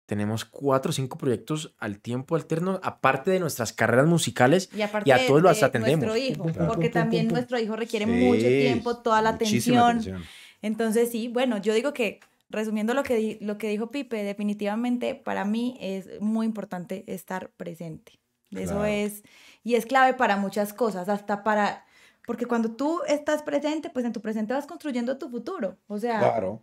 [0.07, 4.71] tenemos cuatro o cinco proyectos al tiempo alterno, aparte de nuestras carreras musicales.
[4.73, 6.07] Y aparte Y a todos los de atendemos.
[6.07, 7.35] Nuestro hijo, porque pum, pum, también pum.
[7.35, 10.23] nuestro hijo requiere Sí, mucho tiempo, toda la muchísima atención.
[10.63, 15.15] Entonces, sí, bueno, yo digo que, resumiendo lo que, di- lo que dijo Pipe, definitivamente
[15.17, 18.13] para mí es muy importante estar presente.
[18.53, 18.85] Eso Claro.
[18.85, 19.23] es,
[19.65, 21.85] y es clave para muchas cosas, hasta para,
[22.27, 25.77] porque cuando tú estás presente, pues en tu presente vas construyendo tu futuro.
[25.89, 26.63] O sea, Claro.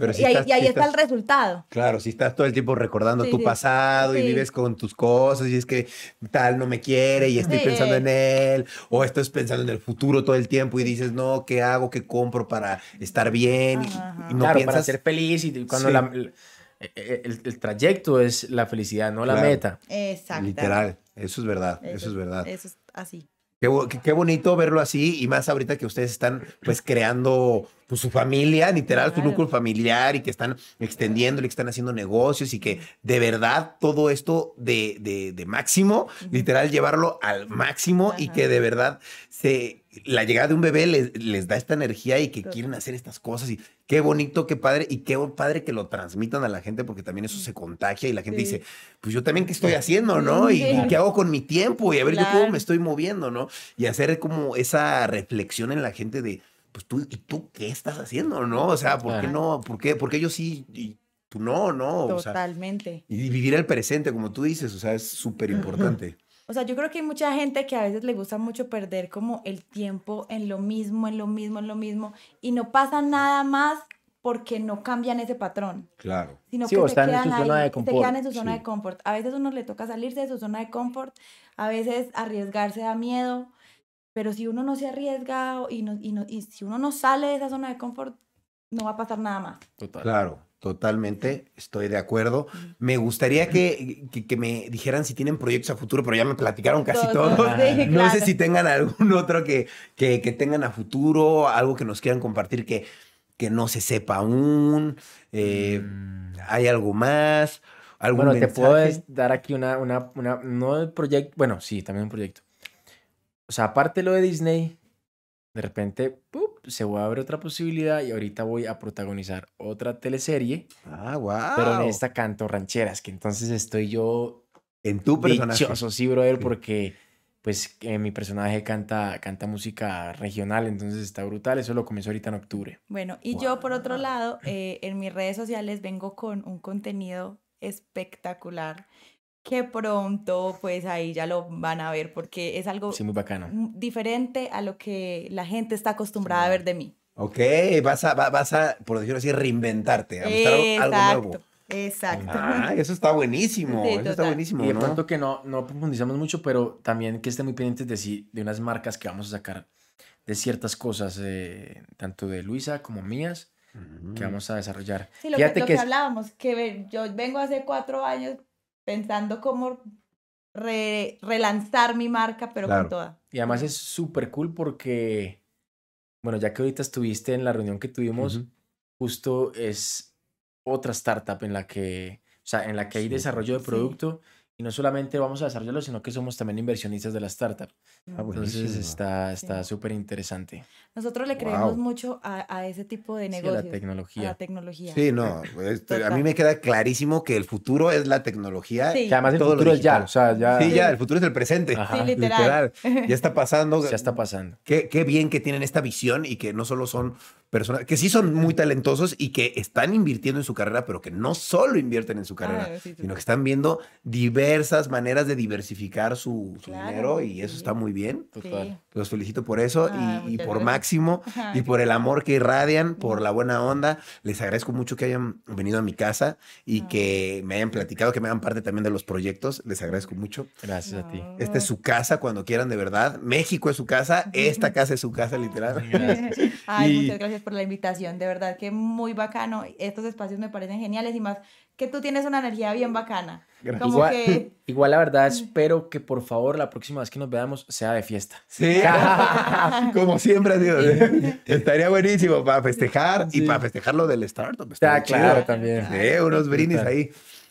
[0.00, 1.66] Pero si y ahí, estás- y ahí si está el resultado.
[1.68, 3.44] Claro, si estás todo el tiempo recordando Sí, tu sí.
[3.44, 5.86] pasado y vives con tus cosas y es que
[6.30, 7.64] tal no me quiere y estoy Sí.
[7.66, 11.44] pensando en él o estás pensando en el futuro todo el tiempo y dices, no,
[11.46, 11.90] ¿qué hago?
[11.90, 13.82] ¿Qué compro para estar bien?
[13.82, 14.28] Y- Ajá, ajá.
[14.30, 14.86] Y, no claro, para piensas...
[14.86, 15.92] ser feliz y cuando Sí.
[15.94, 16.32] la- el,
[16.96, 19.48] el- el trayecto es la felicidad, no la Claro.
[19.48, 19.78] meta.
[19.88, 20.44] Exacto.
[20.46, 22.48] Literal, eso es verdad, eso, es verdad.
[22.48, 23.28] Eso es así.
[23.60, 23.68] Qué,
[24.02, 28.70] qué- bonito verlo así y más ahorita que ustedes están pues creando pues, su familia,
[28.72, 32.80] literal, su núcleo familiar y que están extendiendo y que están haciendo negocios y que
[33.02, 38.60] de verdad todo esto de, de- de máximo, literal llevarlo al máximo y que de
[38.60, 38.98] verdad
[39.28, 42.94] se, la llegada de un bebé les, les da esta energía y que quieren hacer
[42.94, 46.60] estas cosas y qué bonito, qué padre y qué padre que lo transmitan a la
[46.60, 48.44] gente porque también eso se contagia y la gente Sí.
[48.44, 48.62] dice,
[49.00, 50.50] pues yo también qué estoy haciendo, ¿no?
[50.50, 52.52] Y, qué hago con mi tiempo y a ver yo cómo Claro.
[52.52, 53.48] me estoy moviendo, ¿no?
[53.76, 57.98] Y hacer como esa reflexión en la gente de, pues tú, ¿y tú qué estás
[57.98, 58.68] haciendo, no?
[58.68, 59.60] O sea, ¿por qué no?
[59.60, 59.96] ¿Por qué?
[59.96, 62.04] Porque yo sí y tú no, no?
[62.06, 63.04] O sea, Totalmente.
[63.08, 66.16] y vivir el presente, como tú dices, o sea, es súper importante.
[66.50, 69.08] O sea, yo creo que hay mucha gente que a veces le gusta mucho perder
[69.08, 73.02] como el tiempo en lo mismo, en lo mismo, en lo mismo, y no pasa
[73.02, 73.78] nada más
[74.20, 76.40] porque no cambian ese patrón, Claro.
[76.50, 78.58] sino Sí, que o se están en quedan zona se quedan en su zona sí.
[78.58, 79.00] de confort.
[79.04, 81.16] A veces uno le toca salirse de su zona de confort,
[81.56, 83.46] a veces arriesgarse da miedo,
[84.12, 87.28] pero si uno no se arriesga y, no, y, no, y si uno no sale
[87.28, 88.16] de esa zona de confort,
[88.72, 89.60] no va a pasar nada más.
[89.76, 90.02] Total.
[90.02, 92.46] Claro, totalmente, estoy de acuerdo.
[92.78, 96.34] Me gustaría que, que- que me dijeran si tienen proyectos a futuro, pero ya me
[96.34, 97.52] platicaron casi Todos, todos.
[97.60, 101.84] sí, No sé si tengan algún otro que, que, que tengan a futuro, algo que
[101.84, 102.86] nos quieran compartir que,
[103.36, 104.96] que no se sepa aún.
[105.32, 106.20] eh, Mm.
[106.48, 107.62] ¿Hay algo más?
[107.98, 108.74] ¿Algún Bueno, te puedo
[109.08, 112.40] dar aquí una, una, una, no el proyecto, bueno, sí, también un proyecto.
[113.46, 114.78] O sea, aparte de lo de Disney,
[115.54, 116.49] de repente, ¡pup!
[116.66, 121.38] Se va a abrir otra posibilidad y ahorita voy a protagonizar otra teleserie, Ah, wow.
[121.56, 124.44] pero en esta canto rancheras, que entonces estoy yo
[124.82, 125.64] En tu personaje.
[125.64, 126.42] dichoso, sí, brother, Sí.
[126.42, 126.94] porque
[127.42, 132.28] pues eh, mi personaje canta, canta música regional, entonces está brutal, eso lo comienzo ahorita
[132.28, 132.80] en octubre.
[132.88, 137.38] Bueno, y yo por otro lado, eh, en mis redes sociales vengo con un contenido
[137.60, 138.86] espectacular
[139.42, 143.48] que pronto pues ahí ya lo van a ver porque es algo Sí, muy bacano.
[143.74, 146.96] diferente a lo que la gente está acostumbrada a ver de mí.
[147.14, 147.38] Ok,
[147.82, 150.96] vas a, va- vas a, por decirlo así, reinventarte, a mostrar algo
[151.30, 151.44] nuevo.
[151.68, 152.32] Exacto.
[152.32, 154.26] Ah, eso está buenísimo, Sí, eso está total.
[154.26, 154.80] buenísimo, Y de ¿no?
[154.80, 158.42] pronto que no, no profundizamos mucho, pero también que estén muy pendientes de, sí- de
[158.42, 159.68] unas marcas que vamos a sacar
[160.26, 164.14] de ciertas cosas, eh, tanto de Luisa como mías, que Mm.
[164.24, 165.10] vamos a desarrollar.
[165.22, 168.36] Sí, lo, que, Fíjate lo que que es- hablábamos, que yo vengo hace cuatro años
[168.90, 169.80] pensando cómo
[170.52, 172.82] re- relanzar mi marca, pero Claro.
[172.82, 173.20] con toda.
[173.30, 175.44] Y además es súper cool porque,
[176.24, 178.40] bueno, ya que ahorita estuviste en la reunión que tuvimos,
[178.98, 180.16] justo es
[180.64, 183.70] otra startup en la que, o sea, en la que hay desarrollo de Sí.
[184.60, 187.70] Y no solamente vamos a desarrollarlo, sino que somos también inversionistas de la startup.
[188.08, 189.34] Ah, Entonces está Sí.
[189.36, 190.64] está súper interesante.
[190.94, 191.82] Nosotros le creemos Wow.
[191.82, 193.54] mucho a, a ese tipo de Sí, a negocios.
[193.54, 194.34] la a la tecnología.
[194.34, 194.92] tecnología.
[194.94, 198.92] Sí, no, este, a mí me queda clarísimo que el futuro es la tecnología.
[198.92, 199.08] Sí.
[199.08, 201.18] Que además el Todo lo futuro es ya, o sea, ya, Sí, ya, el futuro
[201.18, 201.74] es el presente.
[201.76, 201.96] Ajá.
[201.96, 202.72] Sí, literal.
[202.82, 203.82] Ya está pasando.
[203.88, 204.58] ya está pasando.
[204.64, 207.14] Qué, qué bien que tienen esta visión y que no solo son
[207.50, 211.10] personas, que sí son muy talentosos y que están invirtiendo en su carrera, pero que
[211.10, 215.26] no solo invierten en su carrera, Ah, sí, sí, sino que están viendo diversas maneras
[215.26, 218.26] de diversificar su, su Claro, dinero y eso está muy bien.
[218.32, 218.78] Total.
[218.92, 220.64] Los felicito por eso Ah, y- y, muchas por gracias.
[220.64, 223.98] Máximo Ay, y por el amor que irradian, por la buena onda.
[224.22, 226.88] Les agradezco mucho que hayan venido a mi casa y Ah.
[226.88, 229.62] que me hayan platicado, que me hagan parte también de los proyectos.
[229.64, 230.46] Les agradezco mucho.
[230.62, 231.22] Gracias a ti.
[231.38, 233.18] Esta es su casa cuando quieran, de verdad.
[233.20, 235.82] México es su casa, esta casa es su casa, literal.
[236.66, 239.64] Ay, Y- muchas gracias por la invitación, de verdad que muy bacano.
[239.78, 241.38] Estos espacios me parecen geniales y más
[241.76, 243.46] que tú tienes una energía bien bacana.
[243.62, 243.82] Gracias.
[243.82, 247.30] Como Igual, que igual la verdad espero que por favor la próxima vez que nos
[247.30, 248.36] veamos sea de fiesta.
[248.46, 248.80] Sí,
[249.94, 250.76] como siempre, digo,
[251.46, 253.46] estaría buenísimo para festejar y Sí.
[253.46, 254.68] para festejar lo del startup.
[254.70, 255.44] Ah, estaría claro, chido.
[255.46, 255.86] también.
[255.90, 257.10] Sí, unos brindis ahí.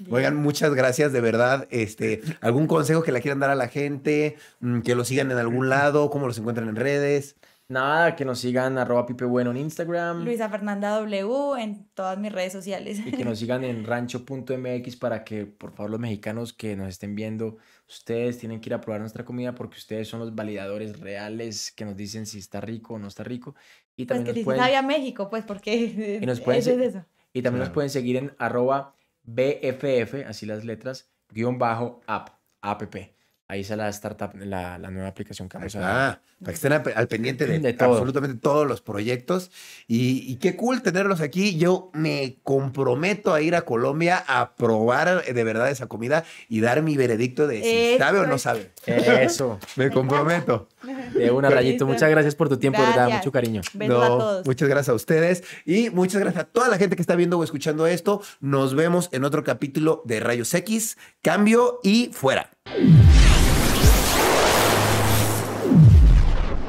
[0.09, 1.67] Oigan, muchas gracias, de verdad.
[1.71, 4.37] Este, ¿algún consejo que le quieran dar a la gente?
[4.61, 7.35] Mm, Que lo sigan en algún lado, cómo los encuentran en redes.
[7.69, 10.23] Nada, que nos sigan arroba Pipe Bueno en Instagram.
[10.25, 12.99] Luisa Fernanda W en todas mis redes sociales.
[13.05, 17.13] Y que nos sigan en rancho.mx para que, por favor, los mexicanos que nos estén
[17.13, 21.71] viendo, ustedes tienen que ir a probar nuestra comida porque ustedes son los validadores reales
[21.71, 23.53] que nos dicen si está rico o no está rico.
[23.95, 26.71] Y pues también que nos si pueden, sabía México, pues porque Y nos pueden eso
[26.71, 27.05] es eso.
[27.33, 32.29] y también nos pueden seguir en arroba BFF, así las letras, guion bajo app,
[32.61, 32.81] app.
[33.47, 36.73] Ahí está la startup, la, la nueva aplicación que vamos a Ah, para que estén
[36.73, 37.91] al, al pendiente de, De todo.
[37.93, 39.51] absolutamente todos los proyectos.
[39.87, 41.57] Y, y qué cool tenerlos aquí.
[41.57, 46.81] Yo me comprometo a ir a Colombia a probar de verdad esa comida y dar
[46.81, 48.71] mi veredicto de si Eso sabe o no sabe.
[48.85, 50.67] Eso, Me comprometo.
[51.13, 51.85] de una rayito.
[51.85, 53.19] Muchas gracias por tu tiempo, de verdad, Gracias.
[53.25, 53.61] mucho cariño.
[53.73, 54.45] Besos a No, todos.
[54.45, 57.43] Muchas gracias a ustedes y muchas gracias a toda la gente que está viendo o
[57.43, 58.21] escuchando esto.
[58.39, 60.97] Nos vemos en otro capítulo de Rayos X.
[61.21, 62.49] Cambio y fuera.